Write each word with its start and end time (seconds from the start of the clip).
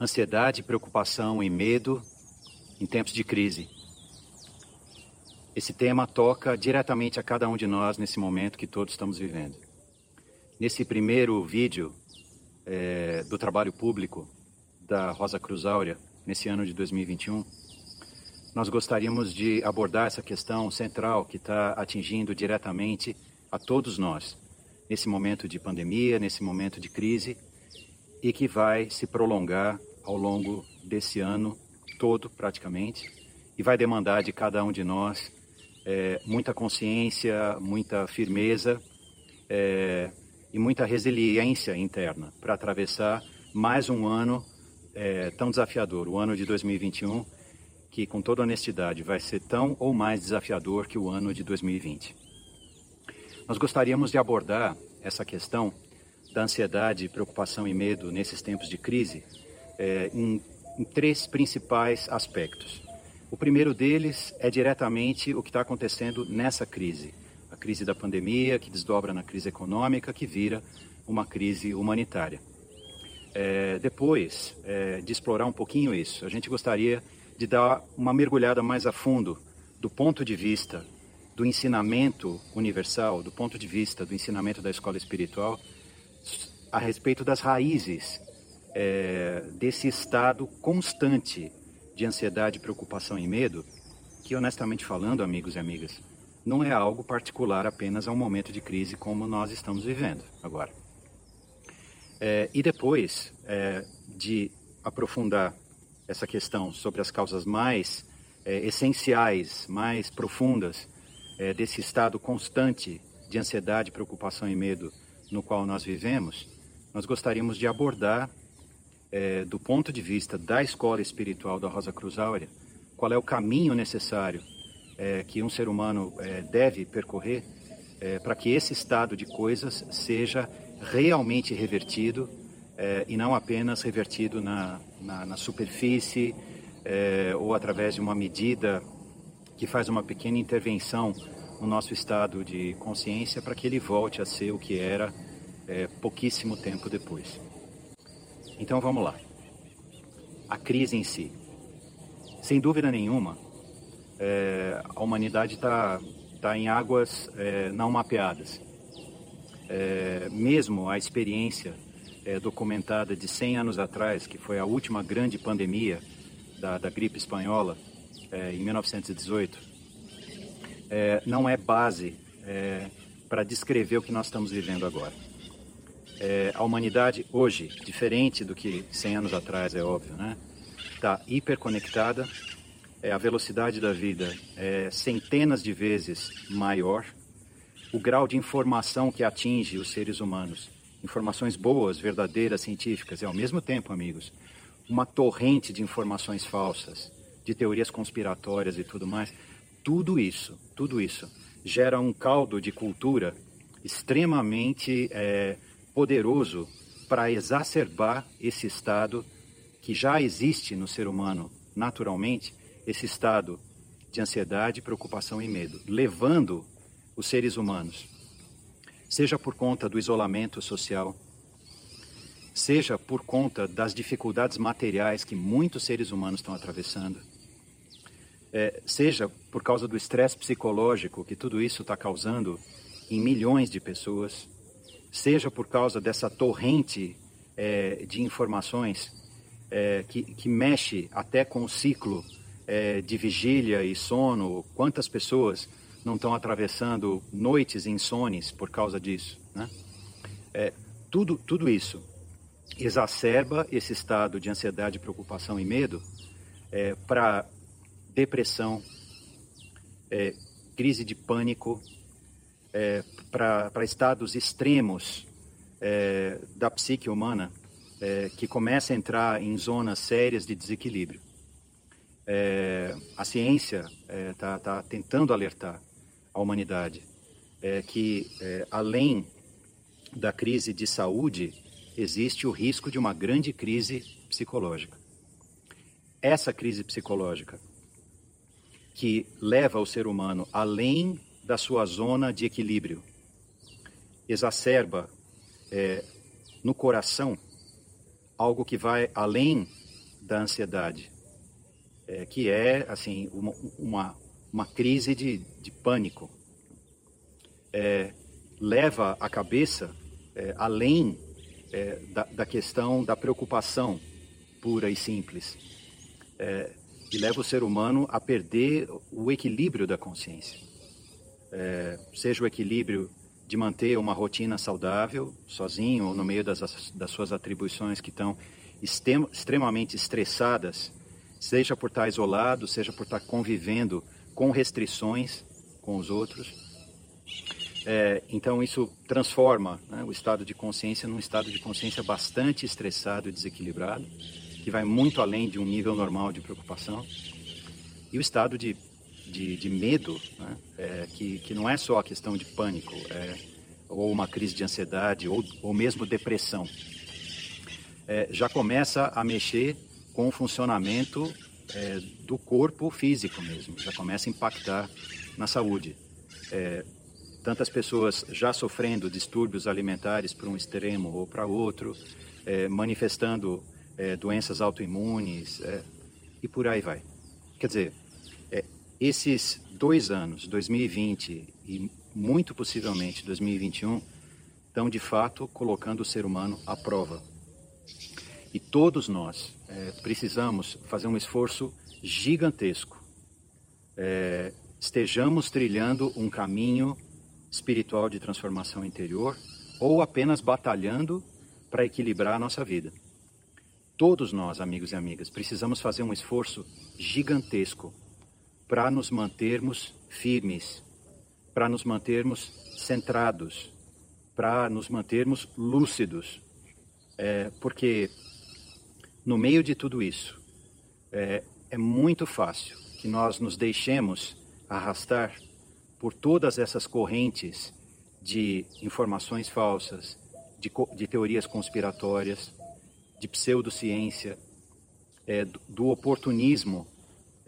ansiedade, 0.00 0.62
preocupação 0.62 1.42
e 1.42 1.50
medo 1.50 2.02
em 2.80 2.86
tempos 2.86 3.12
de 3.12 3.22
crise. 3.22 3.68
Esse 5.54 5.74
tema 5.74 6.06
toca 6.06 6.56
diretamente 6.56 7.20
a 7.20 7.22
cada 7.22 7.46
um 7.46 7.56
de 7.56 7.66
nós 7.66 7.98
nesse 7.98 8.18
momento 8.18 8.56
que 8.56 8.66
todos 8.66 8.94
estamos 8.94 9.18
vivendo. 9.18 9.56
Nesse 10.58 10.86
primeiro 10.86 11.44
vídeo 11.44 11.92
é, 12.64 13.22
do 13.24 13.36
trabalho 13.36 13.72
público 13.72 14.26
da 14.80 15.10
Rosa 15.10 15.38
Cruz 15.38 15.66
Áurea, 15.66 15.98
nesse 16.26 16.48
ano 16.48 16.64
de 16.64 16.72
2021, 16.72 17.44
nós 18.54 18.70
gostaríamos 18.70 19.34
de 19.34 19.62
abordar 19.64 20.06
essa 20.06 20.22
questão 20.22 20.70
central 20.70 21.26
que 21.26 21.36
está 21.36 21.72
atingindo 21.72 22.34
diretamente 22.34 23.14
a 23.52 23.58
todos 23.58 23.98
nós, 23.98 24.38
nesse 24.88 25.08
momento 25.10 25.46
de 25.46 25.58
pandemia, 25.58 26.18
nesse 26.18 26.42
momento 26.42 26.80
de 26.80 26.88
crise, 26.88 27.36
e 28.22 28.32
que 28.32 28.48
vai 28.48 28.90
se 28.90 29.06
prolongar 29.06 29.78
ao 30.04 30.16
longo 30.16 30.64
desse 30.84 31.20
ano 31.20 31.56
todo, 31.98 32.30
praticamente, 32.30 33.10
e 33.58 33.62
vai 33.62 33.76
demandar 33.76 34.22
de 34.22 34.32
cada 34.32 34.64
um 34.64 34.72
de 34.72 34.82
nós 34.82 35.32
é, 35.84 36.20
muita 36.24 36.54
consciência, 36.54 37.58
muita 37.60 38.06
firmeza 38.06 38.80
é, 39.48 40.10
e 40.52 40.58
muita 40.58 40.84
resiliência 40.84 41.76
interna 41.76 42.32
para 42.40 42.54
atravessar 42.54 43.22
mais 43.52 43.90
um 43.90 44.06
ano 44.06 44.44
é, 44.94 45.30
tão 45.30 45.50
desafiador, 45.50 46.08
o 46.08 46.18
ano 46.18 46.36
de 46.36 46.44
2021, 46.44 47.24
que 47.90 48.06
com 48.06 48.22
toda 48.22 48.42
honestidade 48.42 49.02
vai 49.02 49.20
ser 49.20 49.40
tão 49.40 49.76
ou 49.78 49.92
mais 49.92 50.20
desafiador 50.20 50.86
que 50.86 50.98
o 50.98 51.08
ano 51.08 51.34
de 51.34 51.42
2020. 51.42 52.14
Nós 53.48 53.58
gostaríamos 53.58 54.10
de 54.10 54.18
abordar 54.18 54.76
essa 55.02 55.24
questão 55.24 55.72
da 56.32 56.44
ansiedade, 56.44 57.08
preocupação 57.08 57.66
e 57.66 57.74
medo 57.74 58.12
nesses 58.12 58.40
tempos 58.40 58.68
de 58.68 58.78
crise 58.78 59.24
é, 59.80 60.10
em, 60.12 60.42
em 60.78 60.84
três 60.84 61.26
principais 61.26 62.06
aspectos. 62.10 62.82
O 63.30 63.36
primeiro 63.36 63.72
deles 63.72 64.34
é 64.38 64.50
diretamente 64.50 65.34
o 65.34 65.42
que 65.42 65.48
está 65.48 65.62
acontecendo 65.62 66.26
nessa 66.28 66.66
crise, 66.66 67.14
a 67.50 67.56
crise 67.56 67.82
da 67.82 67.94
pandemia, 67.94 68.58
que 68.58 68.68
desdobra 68.70 69.14
na 69.14 69.22
crise 69.22 69.48
econômica, 69.48 70.12
que 70.12 70.26
vira 70.26 70.62
uma 71.08 71.24
crise 71.24 71.72
humanitária. 71.74 72.40
É, 73.32 73.78
depois 73.78 74.54
é, 74.64 75.00
de 75.00 75.12
explorar 75.12 75.46
um 75.46 75.52
pouquinho 75.52 75.94
isso, 75.94 76.26
a 76.26 76.28
gente 76.28 76.50
gostaria 76.50 77.02
de 77.38 77.46
dar 77.46 77.82
uma 77.96 78.12
mergulhada 78.12 78.62
mais 78.62 78.86
a 78.86 78.92
fundo 78.92 79.38
do 79.80 79.88
ponto 79.88 80.24
de 80.26 80.36
vista 80.36 80.84
do 81.34 81.46
ensinamento 81.46 82.38
universal, 82.54 83.22
do 83.22 83.32
ponto 83.32 83.58
de 83.58 83.66
vista 83.66 84.04
do 84.04 84.14
ensinamento 84.14 84.60
da 84.60 84.68
escola 84.68 84.98
espiritual, 84.98 85.58
a 86.70 86.78
respeito 86.78 87.24
das 87.24 87.40
raízes 87.40 88.20
é, 88.74 89.42
desse 89.52 89.88
estado 89.88 90.46
constante 90.60 91.52
de 91.94 92.06
ansiedade, 92.06 92.60
preocupação 92.60 93.18
e 93.18 93.26
medo, 93.26 93.64
que 94.24 94.34
honestamente 94.34 94.84
falando, 94.84 95.22
amigos 95.22 95.56
e 95.56 95.58
amigas, 95.58 96.00
não 96.44 96.64
é 96.64 96.72
algo 96.72 97.04
particular 97.04 97.66
apenas 97.66 98.08
a 98.08 98.12
um 98.12 98.16
momento 98.16 98.52
de 98.52 98.60
crise 98.60 98.96
como 98.96 99.26
nós 99.26 99.50
estamos 99.50 99.84
vivendo 99.84 100.24
agora. 100.42 100.72
É, 102.20 102.50
e 102.52 102.62
depois 102.62 103.32
é, 103.44 103.84
de 104.08 104.50
aprofundar 104.84 105.54
essa 106.06 106.26
questão 106.26 106.72
sobre 106.72 107.00
as 107.00 107.10
causas 107.10 107.44
mais 107.44 108.04
é, 108.44 108.58
essenciais, 108.66 109.66
mais 109.68 110.10
profundas 110.10 110.88
é, 111.38 111.54
desse 111.54 111.80
estado 111.80 112.18
constante 112.18 113.00
de 113.28 113.38
ansiedade, 113.38 113.92
preocupação 113.92 114.48
e 114.48 114.56
medo 114.56 114.92
no 115.30 115.42
qual 115.42 115.64
nós 115.64 115.84
vivemos, 115.84 116.48
nós 116.92 117.06
gostaríamos 117.06 117.56
de 117.56 117.66
abordar 117.66 118.28
é, 119.12 119.44
do 119.44 119.58
ponto 119.58 119.92
de 119.92 120.00
vista 120.00 120.38
da 120.38 120.62
escola 120.62 121.00
espiritual 121.00 121.58
da 121.58 121.68
Rosa 121.68 121.92
Cruz 121.92 122.18
Áurea, 122.18 122.48
qual 122.96 123.12
é 123.12 123.18
o 123.18 123.22
caminho 123.22 123.74
necessário 123.74 124.42
é, 124.96 125.24
que 125.24 125.42
um 125.42 125.48
ser 125.48 125.68
humano 125.68 126.12
é, 126.18 126.42
deve 126.42 126.84
percorrer 126.84 127.42
é, 128.00 128.18
para 128.18 128.34
que 128.34 128.50
esse 128.50 128.72
estado 128.72 129.16
de 129.16 129.24
coisas 129.24 129.84
seja 129.90 130.48
realmente 130.92 131.54
revertido 131.54 132.28
é, 132.76 133.04
e 133.08 133.16
não 133.16 133.34
apenas 133.34 133.82
revertido 133.82 134.40
na, 134.40 134.80
na, 135.00 135.26
na 135.26 135.36
superfície 135.36 136.34
é, 136.84 137.34
ou 137.34 137.54
através 137.54 137.94
de 137.94 138.00
uma 138.00 138.14
medida 138.14 138.82
que 139.56 139.66
faz 139.66 139.88
uma 139.88 140.02
pequena 140.02 140.38
intervenção 140.38 141.14
no 141.60 141.66
nosso 141.66 141.92
estado 141.92 142.44
de 142.44 142.74
consciência 142.78 143.42
para 143.42 143.54
que 143.54 143.66
ele 143.66 143.78
volte 143.78 144.22
a 144.22 144.24
ser 144.24 144.50
o 144.50 144.58
que 144.58 144.78
era 144.78 145.12
pouquíssimo 146.00 146.56
tempo 146.56 146.90
depois. 146.90 147.38
Então 148.60 148.78
vamos 148.78 149.02
lá. 149.02 149.14
A 150.46 150.58
crise 150.58 150.94
em 150.94 151.02
si. 151.02 151.32
Sem 152.42 152.60
dúvida 152.60 152.92
nenhuma, 152.92 153.38
é, 154.18 154.82
a 154.84 155.02
humanidade 155.02 155.54
está 155.54 155.98
tá 156.42 156.58
em 156.58 156.68
águas 156.68 157.30
é, 157.36 157.70
não 157.70 157.90
mapeadas. 157.90 158.60
É, 159.66 160.28
mesmo 160.30 160.90
a 160.90 160.98
experiência 160.98 161.74
é, 162.26 162.38
documentada 162.38 163.16
de 163.16 163.26
100 163.26 163.56
anos 163.56 163.78
atrás, 163.78 164.26
que 164.26 164.36
foi 164.36 164.58
a 164.58 164.64
última 164.66 165.02
grande 165.02 165.38
pandemia 165.38 165.98
da, 166.58 166.76
da 166.76 166.90
gripe 166.90 167.16
espanhola, 167.16 167.78
é, 168.30 168.52
em 168.52 168.58
1918, 168.58 169.58
é, 170.90 171.22
não 171.24 171.48
é 171.48 171.56
base 171.56 172.14
para 173.28 173.44
descrever 173.44 173.98
o 173.98 174.02
que 174.02 174.10
nós 174.10 174.26
estamos 174.26 174.50
vivendo 174.50 174.84
agora 174.84 175.29
é, 176.20 176.52
a 176.54 176.62
humanidade 176.62 177.26
hoje, 177.32 177.68
diferente 177.84 178.44
do 178.44 178.54
que 178.54 178.84
100 178.92 179.16
anos 179.16 179.34
atrás, 179.34 179.74
é 179.74 179.82
óbvio, 179.82 180.14
né? 180.14 180.36
Está 180.94 181.18
hiperconectada, 181.26 182.28
é, 183.02 183.10
a 183.10 183.16
velocidade 183.16 183.80
da 183.80 183.90
vida 183.90 184.36
é 184.54 184.90
centenas 184.90 185.62
de 185.62 185.72
vezes 185.72 186.30
maior, 186.50 187.06
o 187.90 187.98
grau 187.98 188.28
de 188.28 188.36
informação 188.36 189.10
que 189.10 189.24
atinge 189.24 189.78
os 189.78 189.90
seres 189.90 190.20
humanos, 190.20 190.68
informações 191.02 191.56
boas, 191.56 191.98
verdadeiras, 191.98 192.60
científicas, 192.60 193.22
e 193.22 193.24
ao 193.24 193.32
mesmo 193.32 193.62
tempo, 193.62 193.90
amigos, 193.90 194.30
uma 194.88 195.06
torrente 195.06 195.72
de 195.72 195.82
informações 195.82 196.44
falsas, 196.44 197.10
de 197.46 197.54
teorias 197.54 197.90
conspiratórias 197.90 198.78
e 198.78 198.84
tudo 198.84 199.06
mais, 199.06 199.32
tudo 199.82 200.20
isso, 200.20 200.58
tudo 200.76 201.00
isso 201.00 201.26
gera 201.64 201.98
um 201.98 202.12
caldo 202.12 202.60
de 202.60 202.70
cultura 202.70 203.34
extremamente 203.82 205.08
é, 205.12 205.56
poderoso 205.94 206.68
para 207.08 207.30
exacerbar 207.30 208.26
esse 208.40 208.66
estado 208.66 209.24
que 209.82 209.94
já 209.94 210.20
existe 210.20 210.76
no 210.76 210.86
ser 210.86 211.08
humano 211.08 211.50
naturalmente, 211.74 212.54
esse 212.86 213.06
estado 213.06 213.58
de 214.10 214.20
ansiedade, 214.20 214.82
preocupação 214.82 215.40
e 215.40 215.48
medo, 215.48 215.80
levando 215.86 216.64
os 217.16 217.26
seres 217.26 217.56
humanos, 217.56 218.06
seja 219.08 219.38
por 219.38 219.54
conta 219.54 219.88
do 219.88 219.98
isolamento 219.98 220.60
social, 220.60 221.16
seja 222.54 222.98
por 222.98 223.22
conta 223.24 223.66
das 223.66 223.94
dificuldades 223.94 224.58
materiais 224.58 225.24
que 225.24 225.34
muitos 225.34 225.84
seres 225.84 226.10
humanos 226.10 226.40
estão 226.40 226.54
atravessando, 226.54 227.20
é, 228.52 228.82
seja 228.84 229.28
por 229.50 229.62
causa 229.62 229.86
do 229.86 229.96
estresse 229.96 230.36
psicológico 230.36 231.24
que 231.24 231.36
tudo 231.36 231.62
isso 231.62 231.82
está 231.82 231.96
causando 231.96 232.58
em 233.08 233.20
milhões 233.20 233.70
de 233.70 233.80
pessoas, 233.80 234.48
seja 235.10 235.50
por 235.50 235.66
causa 235.66 236.00
dessa 236.00 236.30
torrente 236.30 237.16
é, 237.56 238.04
de 238.06 238.22
informações 238.22 239.12
é, 239.70 240.04
que, 240.08 240.22
que, 240.22 240.48
mexe 240.48 241.08
até 241.12 241.44
com 241.44 241.64
o 241.64 241.68
ciclo 241.68 242.24
é, 242.66 243.00
de 243.00 243.16
vigília 243.16 243.84
e 243.84 243.94
sono, 243.94 244.64
quantas 244.74 245.08
pessoas 245.08 245.68
não 246.04 246.14
estão 246.14 246.34
atravessando 246.34 247.22
noites 247.32 247.86
insones 247.86 248.50
por 248.50 248.70
causa 248.70 248.98
disso, 248.98 249.38
né? 249.54 249.68
É, 250.52 250.72
tudo, 251.10 251.36
tudo 251.36 251.68
isso 251.68 252.02
exacerba 252.78 253.66
esse 253.70 253.92
estado 253.92 254.40
de 254.40 254.48
ansiedade, 254.48 254.98
preocupação 254.98 255.60
e 255.60 255.64
medo 255.64 256.02
é, 256.72 256.94
para 257.06 257.46
depressão, 258.14 258.82
é, 260.10 260.34
crise 260.76 261.04
de 261.04 261.14
pânico, 261.14 261.80
é, 262.72 263.02
para 263.30 263.84
estados 263.84 264.34
extremos 264.34 265.26
é, 265.80 266.38
da 266.56 266.70
psique 266.70 267.08
humana 267.08 267.50
é, 268.00 268.30
que 268.36 268.46
começa 268.46 268.92
a 268.92 268.96
entrar 268.96 269.42
em 269.42 269.56
zonas 269.56 269.98
sérias 269.98 270.46
de 270.46 270.54
desequilíbrio. 270.54 271.20
É, 272.26 272.94
a 273.16 273.24
ciência 273.24 273.86
está 274.30 274.54
é, 274.54 274.58
tá 274.58 274.82
tentando 274.82 275.32
alertar 275.32 275.82
a 276.32 276.40
humanidade 276.40 277.02
é, 277.60 277.82
que, 277.82 278.30
além 278.70 279.26
da 280.14 280.32
crise 280.32 280.72
de 280.72 280.86
saúde, 280.86 281.52
existe 281.96 282.46
o 282.46 282.50
risco 282.50 282.90
de 282.90 282.98
uma 282.98 283.12
grande 283.12 283.52
crise 283.52 284.04
psicológica. 284.28 284.98
Essa 286.22 286.52
crise 286.52 286.84
psicológica 286.84 287.58
que 288.94 289.26
leva 289.40 289.80
o 289.80 289.86
ser 289.86 290.06
humano 290.06 290.46
além 290.52 291.18
da 291.50 291.58
sua 291.58 291.84
zona 291.84 292.32
de 292.32 292.46
equilíbrio. 292.46 293.02
Exacerba 294.28 295.10
é, 295.68 296.04
no 296.62 296.72
coração 296.72 297.36
algo 298.38 298.64
que 298.64 298.78
vai 298.78 299.10
além 299.12 299.66
da 300.22 300.42
ansiedade, 300.42 301.10
é, 302.06 302.24
que 302.24 302.48
é 302.48 302.86
assim 302.88 303.28
uma, 303.32 303.52
uma, 303.76 304.16
uma 304.52 304.64
crise 304.64 305.12
de, 305.12 305.38
de 305.60 305.72
pânico. 305.72 306.30
É, 307.72 308.14
leva 308.60 309.16
a 309.18 309.28
cabeça 309.28 309.90
é, 310.36 310.54
além 310.56 311.18
é, 311.72 311.96
da, 312.12 312.22
da, 312.26 312.46
questão 312.46 313.02
da 313.02 313.16
preocupação 313.16 313.98
pura 314.62 314.88
e 314.88 314.94
simples. 314.94 315.58
É, 316.38 316.70
e 317.10 317.18
leva 317.18 317.40
o 317.40 317.44
ser 317.44 317.64
humano 317.64 318.06
a 318.08 318.20
perder 318.20 318.88
o 319.10 319.32
equilíbrio 319.32 319.84
da 319.84 319.98
consciência. 319.98 320.69
É, 321.52 321.98
seja 322.14 322.44
o 322.44 322.46
equilíbrio 322.46 323.10
de 323.46 323.56
manter 323.56 323.98
uma 323.98 324.12
rotina 324.12 324.56
saudável, 324.56 325.34
sozinho 325.48 326.06
ou 326.06 326.14
no 326.14 326.24
meio 326.24 326.44
das, 326.44 326.92
das 326.94 327.10
suas 327.10 327.32
atribuições 327.32 328.00
que 328.00 328.10
estão 328.10 328.36
extremamente 328.80 329.96
estressadas, 329.96 330.92
seja 331.40 331.76
por 331.76 331.88
estar 331.88 332.06
isolado, 332.06 332.68
seja 332.68 332.92
por 332.92 333.02
estar 333.02 333.18
convivendo 333.18 334.04
com 334.34 334.50
restrições 334.50 335.44
com 335.82 335.96
os 335.96 336.10
outros. 336.10 336.54
É, 337.84 338.22
então 338.28 338.62
isso 338.62 338.88
transforma 339.08 339.80
né, 339.88 340.04
o 340.04 340.12
estado 340.12 340.44
de 340.44 340.54
consciência 340.54 341.08
num 341.08 341.18
estado 341.18 341.50
de 341.50 341.58
consciência 341.58 342.02
bastante 342.02 342.64
estressado 342.64 343.28
e 343.28 343.32
desequilibrado, 343.32 344.06
que 344.62 344.70
vai 344.70 344.84
muito 344.84 345.20
além 345.20 345.48
de 345.48 345.58
um 345.58 345.64
nível 345.64 345.96
normal 345.96 346.30
de 346.30 346.40
preocupação. 346.40 347.04
E 348.12 348.18
o 348.18 348.20
estado 348.20 348.56
de 348.58 348.76
de, 349.30 349.56
de 349.56 349.70
medo, 349.70 350.20
né? 350.38 350.56
é, 350.76 351.06
que, 351.06 351.38
que 351.38 351.54
não 351.54 351.68
é 351.68 351.76
só 351.76 351.98
a 351.98 352.04
questão 352.04 352.36
de 352.36 352.44
pânico, 352.44 352.94
é, 353.10 353.34
ou 353.88 354.10
uma 354.10 354.28
crise 354.28 354.54
de 354.54 354.64
ansiedade, 354.64 355.28
ou, 355.28 355.44
ou 355.62 355.72
mesmo 355.72 356.04
depressão. 356.04 356.66
É, 358.06 358.28
já 358.30 358.48
começa 358.48 359.06
a 359.14 359.22
mexer 359.22 359.76
com 360.12 360.28
o 360.28 360.30
funcionamento 360.30 361.32
é, 361.74 362.00
do 362.24 362.36
corpo 362.36 362.90
físico 362.90 363.40
mesmo, 363.42 363.78
já 363.78 363.92
começa 363.92 364.28
a 364.28 364.30
impactar 364.30 364.90
na 365.38 365.46
saúde. 365.46 365.96
É, 366.50 366.84
tantas 367.42 367.68
pessoas 367.68 368.24
já 368.30 368.52
sofrendo 368.52 369.10
distúrbios 369.10 369.66
alimentares 369.66 370.34
para 370.34 370.48
um 370.48 370.56
extremo 370.56 371.10
ou 371.12 371.26
para 371.26 371.46
outro, 371.46 371.96
é, 372.44 372.68
manifestando 372.68 373.62
doenças 374.18 374.62
autoimunes 374.62 375.60
e 376.42 376.48
por 376.48 376.66
aí 376.66 376.80
vai. 376.80 377.02
Quer 377.58 377.66
dizer, 377.66 377.92
esses 379.00 379.58
dois 379.70 380.10
anos, 380.10 380.46
2020 380.46 381.54
e 381.66 381.90
muito 382.14 382.54
possivelmente 382.54 383.24
2021, 383.24 384.02
estão 384.66 384.90
de 384.90 384.98
fato 384.98 385.48
colocando 385.48 386.00
o 386.00 386.04
ser 386.04 386.26
humano 386.26 386.60
à 386.66 386.76
prova. 386.76 387.22
E 388.52 388.60
todos 388.60 389.08
nós 389.08 389.54
é, 389.68 389.92
precisamos 390.02 390.76
fazer 390.86 391.06
um 391.06 391.16
esforço 391.16 391.72
gigantesco. 392.02 393.02
É, 393.96 394.52
estejamos 394.78 395.50
trilhando 395.50 396.12
um 396.14 396.28
caminho 396.28 396.96
espiritual 397.50 398.08
de 398.08 398.20
transformação 398.20 398.84
interior 398.84 399.36
ou 399.80 400.02
apenas 400.02 400.42
batalhando 400.42 401.24
para 401.70 401.86
equilibrar 401.86 402.34
a 402.34 402.38
nossa 402.38 402.64
vida. 402.64 402.92
Todos 403.96 404.32
nós, 404.32 404.60
amigos 404.60 404.92
e 404.92 404.96
amigas, 404.96 405.30
precisamos 405.30 405.80
fazer 405.80 406.02
um 406.02 406.12
esforço 406.12 406.66
gigantesco 406.98 407.94
para 408.70 408.88
nos 408.88 409.10
mantermos 409.10 409.92
firmes, 410.08 410.80
para 411.52 411.68
nos 411.68 411.82
mantermos 411.82 412.52
centrados, 412.78 413.72
para 414.36 414.70
nos 414.70 414.88
mantermos 414.88 415.48
lúcidos. 415.58 416.40
É, 417.18 417.50
porque 417.60 418.08
no 419.26 419.36
meio 419.36 419.64
de 419.64 419.74
tudo 419.74 420.00
isso, 420.00 420.40
é, 421.10 421.42
é 421.68 421.76
muito 421.76 422.24
fácil 422.24 422.78
que 423.00 423.08
nós 423.08 423.40
nos 423.40 423.56
deixemos 423.56 424.36
arrastar 424.68 425.34
por 425.98 426.14
todas 426.14 426.56
essas 426.56 426.86
correntes 426.86 427.74
de 428.22 428.64
informações 428.80 429.48
falsas, 429.48 430.16
de, 430.60 430.70
de 430.94 431.08
teorias 431.08 431.44
conspiratórias, 431.44 432.54
de 433.18 433.26
pseudociência, 433.26 434.38
é, 435.26 435.44
do 435.44 435.88
oportunismo 435.88 436.86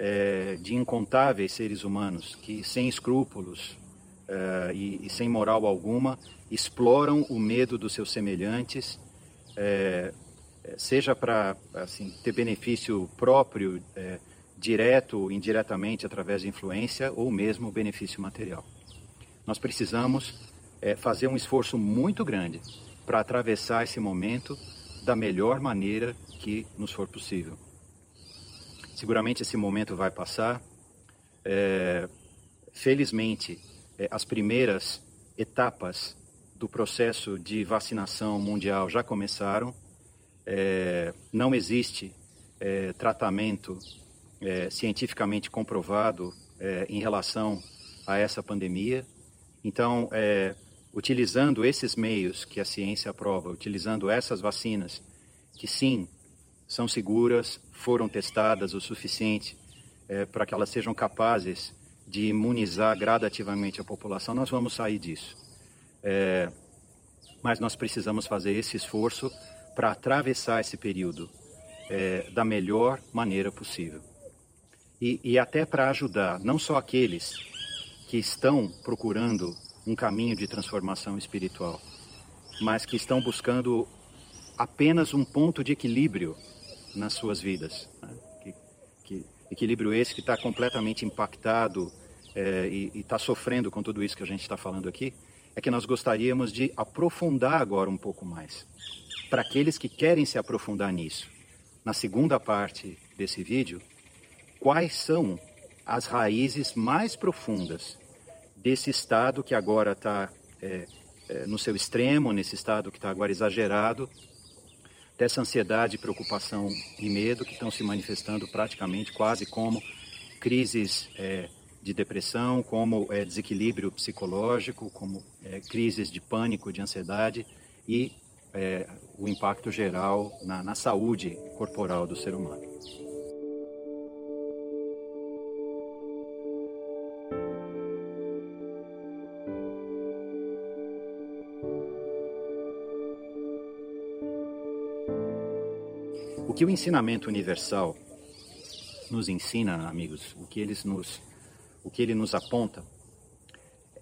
é, 0.05 0.57
de 0.57 0.75
incontáveis 0.75 1.53
seres 1.53 1.85
humanos 1.85 2.35
que, 2.35 2.65
sem 2.65 2.89
escrúpulos 2.89 3.79
é, 4.27 4.73
e, 4.75 5.07
e, 5.07 5.09
sem 5.09 5.29
moral 5.29 5.65
alguma, 5.65 6.19
exploram 6.51 7.23
o 7.31 7.39
medo 7.39 7.79
dos 7.79 7.93
seus 7.93 8.11
semelhantes, 8.11 8.99
é, 9.57 10.13
é 10.65 10.75
seja 10.77 11.15
para 11.15 11.57
assim, 11.75 12.13
ter 12.25 12.33
benefício 12.33 13.09
próprio, 13.17 13.81
é, 13.95 14.19
direto 14.59 15.21
ou 15.21 15.31
indiretamente 15.31 16.05
através 16.05 16.43
de 16.43 16.49
influência, 16.49 17.13
ou 17.13 17.31
mesmo 17.31 17.71
benefício 17.71 18.21
material. 18.21 18.65
Nós 19.47 19.59
precisamos 19.59 20.35
é, 20.81 20.97
fazer 20.97 21.29
um 21.29 21.37
esforço 21.37 21.79
muito 21.79 22.25
grande 22.25 22.61
para 23.07 23.21
atravessar 23.21 23.85
esse 23.85 24.01
momento 24.01 24.59
da 25.05 25.15
melhor 25.15 25.61
maneira 25.61 26.17
que 26.41 26.67
nos 26.77 26.91
for 26.91 27.07
possível. 27.07 27.57
Seguramente 28.95 29.43
esse 29.43 29.57
momento 29.57 29.97
vai 29.97 30.11
passar. 30.11 30.63
É, 31.45 32.09
felizmente, 32.73 33.59
é, 33.99 34.09
as 34.11 34.25
primeiras 34.25 35.03
etapas 35.37 36.17
do 36.57 36.69
processo 36.69 37.39
de 37.39 37.65
vacinação 37.65 38.39
mundial 38.39 38.89
já 38.89 39.03
começaram. 39.03 39.75
É, 40.47 41.13
não 41.33 41.55
existe 41.55 42.15
é, 42.61 42.93
tratamento 42.93 43.79
é, 44.41 44.71
cientificamente 44.71 45.51
comprovado 45.51 46.33
é, 46.61 46.87
em 46.89 47.01
relação 47.01 47.61
a 48.07 48.19
essa 48.19 48.43
pandemia. 48.43 49.05
Então, 49.65 50.11
utilizando 50.93 51.65
esses 51.65 51.95
meios 51.95 52.45
que 52.45 52.59
a 52.61 52.65
ciência 52.65 53.13
aprova, 53.13 53.49
utilizando 53.49 54.11
essas 54.11 54.41
vacinas, 54.41 55.01
que 55.57 55.69
sim 55.69 56.09
são 56.73 56.89
seguras, 56.89 57.61
foram 57.71 58.09
testadas 58.09 58.73
o 58.73 58.81
suficiente 58.81 59.59
é, 60.09 60.25
para 60.25 60.47
que 60.47 60.55
elas 60.55 60.71
sejam 60.71 60.95
capazes 60.95 61.75
de 62.09 62.29
imunizar 62.29 62.99
gradativamente 62.99 63.79
a 63.79 63.85
população, 63.85 64.35
nós 64.35 64.49
vamos 64.49 64.73
sair 64.73 64.99
disso. 64.99 65.37
É, 66.03 66.51
mas 67.43 67.61
nós 67.61 67.77
precisamos 67.77 68.27
fazer 68.27 68.53
esse 68.53 68.75
esforço 68.75 69.31
para 69.77 69.91
atravessar 69.91 70.63
esse 70.63 70.79
período 70.79 71.29
é, 71.91 72.31
da 72.31 72.43
melhor 72.43 72.99
maneira 73.13 73.53
possível. 73.53 74.01
E, 74.99 75.21
e 75.23 75.39
até 75.39 75.67
para 75.67 75.91
ajudar 75.91 76.41
não 76.41 76.59
só 76.59 76.77
aqueles 76.77 77.35
que 78.09 78.17
estão 78.17 78.73
procurando 78.83 79.55
um 79.87 79.95
caminho 79.95 80.35
de 80.35 80.49
transformação 80.49 81.19
espiritual, 81.19 81.79
mas 82.63 82.87
que 82.87 82.97
estão 82.97 83.21
buscando 83.21 83.87
apenas 84.57 85.13
um 85.13 85.23
ponto 85.23 85.63
de 85.63 85.73
equilíbrio 85.73 86.35
nas 86.95 87.15
suas 87.15 87.41
vidas. 87.41 87.89
Né? 88.01 88.09
Que, 88.43 88.55
que, 89.05 89.27
equilíbrio 89.51 89.93
esse 89.93 90.15
que 90.15 90.21
está 90.21 90.37
completamente 90.37 91.05
impactado 91.05 91.93
é, 92.35 92.69
e 92.69 92.91
está 92.95 93.19
sofrendo 93.19 93.71
com 93.71 93.83
tudo 93.83 94.03
isso 94.03 94.17
que 94.17 94.23
a 94.23 94.27
gente 94.27 94.41
está 94.41 94.57
falando 94.57 94.89
aqui, 94.89 95.13
é 95.55 95.61
que 95.61 95.71
nós 95.71 95.85
gostaríamos 95.85 96.53
de 96.53 96.73
aprofundar 96.77 97.61
agora 97.61 97.91
um 97.91 97.97
pouco 97.97 98.25
mais. 98.25 98.67
Para 99.29 99.43
aqueles 99.43 99.79
que 99.79 99.89
querem 99.89 100.25
se 100.25 100.39
aprofundar 100.39 100.93
nisso, 100.93 101.29
na 101.85 101.93
segunda 101.93 102.39
parte 102.39 102.99
desse 103.17 103.43
vídeo, 103.43 103.81
quais 104.59 104.95
são 104.95 105.39
as 105.85 106.07
raízes 106.07 106.75
mais 106.75 107.17
profundas 107.17 107.99
desse 108.57 108.91
estado 108.91 109.43
que 109.43 109.55
agora 109.55 109.93
está 109.93 110.31
é, 110.61 110.87
é, 111.29 111.47
no 111.47 111.59
seu 111.59 111.75
extremo, 111.75 112.33
nesse 112.33 112.55
estado 112.55 112.91
que 112.91 112.99
está 112.99 113.11
agora 113.11 113.33
exagerado, 113.33 114.09
dessa 115.23 115.41
ansiedade, 115.41 115.99
preocupação 115.99 116.69
e 116.99 117.09
medo 117.09 117.45
que 117.45 117.53
estão 117.53 117.71
se 117.71 117.85
manifestando 117.85 118.49
praticamente 118.49 119.13
quase 119.13 119.47
como 119.47 119.81
crises 120.41 121.09
é, 121.17 121.49
de 121.81 121.95
depressão, 121.95 122.61
como 122.61 123.07
é, 123.09 123.25
desequilíbrio 123.25 123.93
psicológico, 123.93 124.91
como 124.91 125.23
é, 125.45 125.61
crises 125.61 126.11
de 126.11 126.21
pânico, 126.21 126.73
de 126.73 126.83
ansiedade 126.83 127.47
e 127.87 128.11
é, 128.53 128.89
o 129.17 129.29
impacto 129.29 129.71
geral 129.71 130.37
na, 130.43 130.61
na 130.61 130.75
saúde 130.75 131.39
corporal 131.57 132.05
do 132.05 132.17
ser 132.17 132.35
humano. 132.35 132.61
O 146.53 146.55
que 146.55 146.67
o 146.67 146.71
ensinamento 146.71 147.31
universal 147.31 147.97
nos 149.11 149.27
ensina, 149.27 149.89
amigos, 149.89 150.37
o 150.39 150.47
que, 150.47 150.61
eles 150.61 150.85
nos, 150.85 151.23
o 151.83 151.91
que 151.91 152.03
ele 152.03 152.15
nos 152.15 152.35
aponta, 152.35 152.85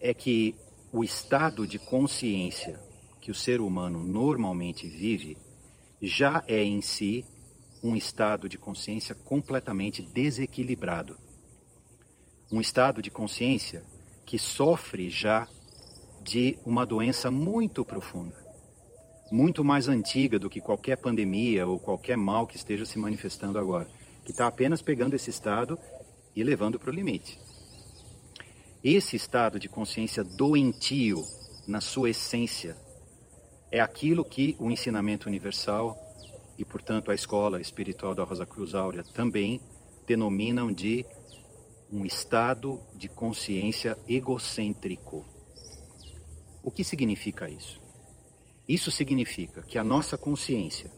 é 0.00 0.12
que 0.12 0.56
o 0.92 1.04
estado 1.04 1.64
de 1.64 1.78
consciência 1.78 2.80
que 3.20 3.30
o 3.30 3.34
ser 3.36 3.60
humano 3.60 4.02
normalmente 4.02 4.88
vive 4.88 5.38
já 6.02 6.42
é 6.48 6.60
em 6.60 6.82
si 6.82 7.24
um 7.84 7.94
estado 7.94 8.48
de 8.48 8.58
consciência 8.58 9.14
completamente 9.14 10.02
desequilibrado. 10.02 11.16
Um 12.50 12.60
estado 12.60 13.00
de 13.00 13.12
consciência 13.12 13.84
que 14.26 14.40
sofre 14.40 15.08
já 15.08 15.46
de 16.20 16.58
uma 16.66 16.84
doença 16.84 17.30
muito 17.30 17.84
profunda, 17.84 18.39
muito 19.30 19.62
mais 19.62 19.88
antiga 19.88 20.38
do 20.38 20.50
que 20.50 20.60
qualquer 20.60 20.96
pandemia 20.96 21.66
ou 21.66 21.78
qualquer 21.78 22.16
mal 22.16 22.46
que 22.46 22.56
esteja 22.56 22.84
se 22.84 22.98
manifestando 22.98 23.58
agora, 23.58 23.88
que 24.24 24.32
está 24.32 24.46
apenas 24.46 24.82
pegando 24.82 25.14
esse 25.14 25.30
estado 25.30 25.78
e 26.34 26.42
levando 26.42 26.78
para 26.78 26.90
o 26.90 26.94
limite. 26.94 27.38
Esse 28.82 29.14
estado 29.14 29.60
de 29.60 29.68
consciência 29.68 30.24
doentio, 30.24 31.22
na 31.68 31.80
sua 31.80 32.10
essência, 32.10 32.76
é 33.70 33.80
aquilo 33.80 34.24
que 34.24 34.56
o 34.58 34.70
ensinamento 34.70 35.28
universal 35.28 35.96
e, 36.58 36.64
portanto, 36.64 37.10
a 37.10 37.14
escola 37.14 37.60
espiritual 37.60 38.14
da 38.14 38.24
Rosa 38.24 38.44
Cruz 38.44 38.74
Áurea 38.74 39.04
também 39.04 39.60
denominam 40.06 40.72
de 40.72 41.06
um 41.92 42.04
estado 42.04 42.80
de 42.94 43.08
consciência 43.08 43.96
egocêntrico. 44.08 45.24
O 46.62 46.70
que 46.70 46.82
significa 46.82 47.48
isso? 47.48 47.79
Isso 48.70 48.88
significa 48.92 49.62
que 49.62 49.76
a 49.76 49.82
nossa 49.82 50.16
consciência, 50.16 50.88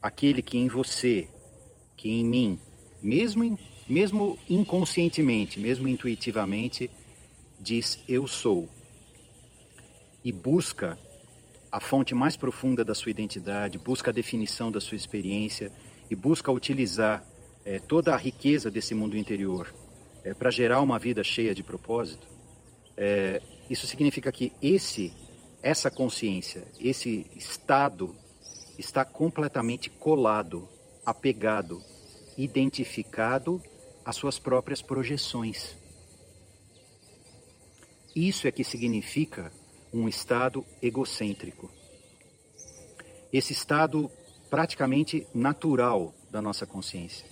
aquele 0.00 0.40
que 0.40 0.56
em 0.56 0.68
você, 0.68 1.28
que 1.94 2.08
em 2.08 2.24
mim, 2.24 2.58
mesmo, 3.02 3.58
mesmo 3.86 4.38
inconscientemente, 4.48 5.60
mesmo 5.60 5.86
intuitivamente, 5.86 6.90
diz 7.60 8.02
eu 8.08 8.26
sou, 8.26 8.70
e 10.24 10.32
busca 10.32 10.98
a 11.70 11.78
fonte 11.78 12.14
mais 12.14 12.38
profunda 12.38 12.82
da 12.82 12.94
sua 12.94 13.10
identidade, 13.10 13.76
busca 13.76 14.10
a 14.10 14.14
definição 14.14 14.72
da 14.72 14.80
sua 14.80 14.96
experiência 14.96 15.70
e 16.10 16.16
busca 16.16 16.50
utilizar 16.50 17.22
é, 17.66 17.78
toda 17.78 18.14
a 18.14 18.16
riqueza 18.16 18.70
desse 18.70 18.94
mundo 18.94 19.14
interior 19.14 19.74
é, 20.24 20.32
para 20.32 20.50
gerar 20.50 20.80
uma 20.80 20.98
vida 20.98 21.22
cheia 21.22 21.54
de 21.54 21.62
propósito, 21.62 22.26
é, 22.96 23.42
isso 23.68 23.86
significa 23.86 24.32
que 24.32 24.54
esse, 24.62 25.12
essa 25.62 25.90
consciência, 25.90 26.66
esse 26.80 27.26
estado 27.34 28.14
está 28.78 29.04
completamente 29.04 29.90
colado, 29.90 30.68
apegado, 31.04 31.82
identificado 32.36 33.60
às 34.04 34.16
suas 34.16 34.38
próprias 34.38 34.80
projeções. 34.80 35.76
Isso 38.14 38.46
é 38.46 38.52
que 38.52 38.62
significa 38.62 39.52
um 39.92 40.08
estado 40.08 40.64
egocêntrico. 40.80 41.70
Esse 43.32 43.52
estado 43.52 44.10
praticamente 44.48 45.26
natural 45.34 46.14
da 46.30 46.40
nossa 46.40 46.66
consciência, 46.66 47.26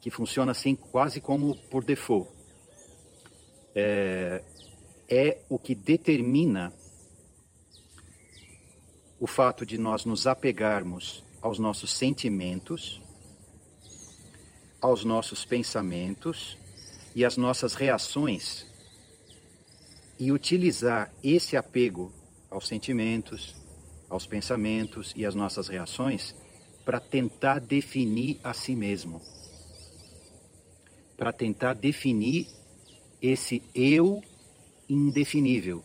que 0.00 0.10
funciona 0.10 0.52
assim 0.52 0.74
quase 0.74 1.20
como 1.20 1.56
por 1.70 1.84
default. 1.84 2.30
É, 3.74 4.42
é 5.08 5.38
o 5.48 5.58
que 5.58 5.74
determina 5.74 6.72
o 9.26 9.28
fato 9.28 9.66
de 9.66 9.76
nós 9.76 10.04
nos 10.04 10.24
apegarmos 10.24 11.24
aos 11.42 11.58
nossos 11.58 11.92
sentimentos, 11.92 13.02
aos 14.80 15.02
nossos 15.02 15.44
pensamentos 15.44 16.56
e 17.12 17.24
às 17.24 17.36
nossas 17.36 17.74
reações 17.74 18.64
e 20.16 20.30
utilizar 20.30 21.12
esse 21.24 21.56
apego 21.56 22.12
aos 22.48 22.68
sentimentos, 22.68 23.56
aos 24.08 24.26
pensamentos 24.26 25.12
e 25.16 25.26
às 25.26 25.34
nossas 25.34 25.66
reações 25.66 26.32
para 26.84 27.00
tentar 27.00 27.58
definir 27.58 28.38
a 28.44 28.54
si 28.54 28.76
mesmo. 28.76 29.20
Para 31.16 31.32
tentar 31.32 31.74
definir 31.74 32.46
esse 33.20 33.60
eu 33.74 34.22
indefinível 34.88 35.84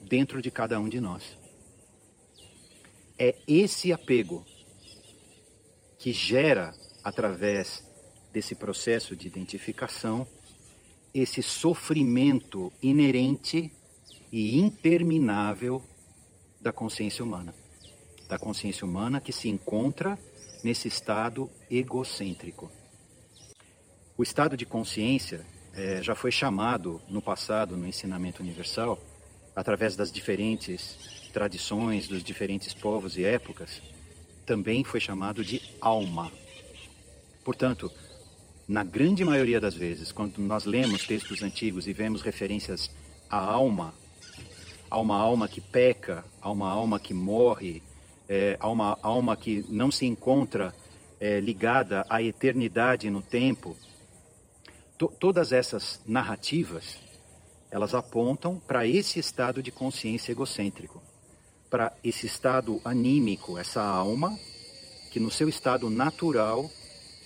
dentro 0.00 0.40
de 0.40 0.50
cada 0.50 0.80
um 0.80 0.88
de 0.88 1.02
nós. 1.02 1.36
É 3.18 3.34
esse 3.48 3.92
apego 3.92 4.46
que 5.98 6.12
gera, 6.12 6.74
através 7.02 7.84
desse 8.32 8.54
processo 8.54 9.16
de 9.16 9.26
identificação, 9.26 10.26
esse 11.12 11.42
sofrimento 11.42 12.72
inerente 12.80 13.72
e 14.30 14.58
interminável 14.58 15.82
da 16.60 16.72
consciência 16.72 17.24
humana. 17.24 17.54
Da 18.28 18.38
consciência 18.38 18.86
humana 18.86 19.20
que 19.20 19.32
se 19.32 19.48
encontra 19.48 20.18
nesse 20.62 20.86
estado 20.86 21.50
egocêntrico. 21.70 22.70
O 24.16 24.22
estado 24.22 24.56
de 24.56 24.66
consciência 24.66 25.44
é, 25.72 26.02
já 26.02 26.14
foi 26.14 26.30
chamado 26.30 27.00
no 27.08 27.22
passado, 27.22 27.76
no 27.76 27.86
ensinamento 27.86 28.42
universal, 28.42 28.98
através 29.54 29.96
das 29.96 30.12
diferentes 30.12 31.17
tradições 31.28 32.08
dos 32.08 32.22
diferentes 32.22 32.74
povos 32.74 33.16
e 33.16 33.24
épocas, 33.24 33.82
também 34.44 34.82
foi 34.84 35.00
chamado 35.00 35.44
de 35.44 35.60
alma. 35.80 36.32
Portanto, 37.44 37.90
na 38.66 38.84
grande 38.84 39.24
maioria 39.24 39.60
das 39.60 39.74
vezes, 39.74 40.12
quando 40.12 40.38
nós 40.38 40.64
lemos 40.64 41.06
textos 41.06 41.42
antigos 41.42 41.86
e 41.86 41.92
vemos 41.92 42.22
referências 42.22 42.90
à 43.30 43.38
alma, 43.38 43.94
a 44.90 44.98
uma 44.98 45.16
alma 45.16 45.48
que 45.48 45.60
peca, 45.60 46.24
a 46.40 46.50
uma 46.50 46.70
alma 46.70 46.98
que 46.98 47.14
morre, 47.14 47.82
é, 48.28 48.56
a 48.60 48.68
uma 48.68 48.98
alma 49.02 49.36
que 49.36 49.64
não 49.68 49.90
se 49.90 50.06
encontra 50.06 50.74
é, 51.20 51.40
ligada 51.40 52.04
à 52.08 52.22
eternidade 52.22 53.10
no 53.10 53.22
tempo, 53.22 53.76
to 54.98 55.08
todas 55.18 55.52
essas 55.52 56.00
narrativas, 56.06 56.98
elas 57.70 57.94
apontam 57.94 58.60
para 58.66 58.86
esse 58.86 59.18
estado 59.18 59.62
de 59.62 59.70
consciência 59.70 60.32
egocêntrico, 60.32 61.02
para 61.70 61.92
esse 62.02 62.26
estado 62.26 62.80
anímico, 62.84 63.58
essa 63.58 63.82
alma 63.82 64.38
que 65.10 65.20
no 65.20 65.30
seu 65.30 65.48
estado 65.48 65.88
natural 65.88 66.70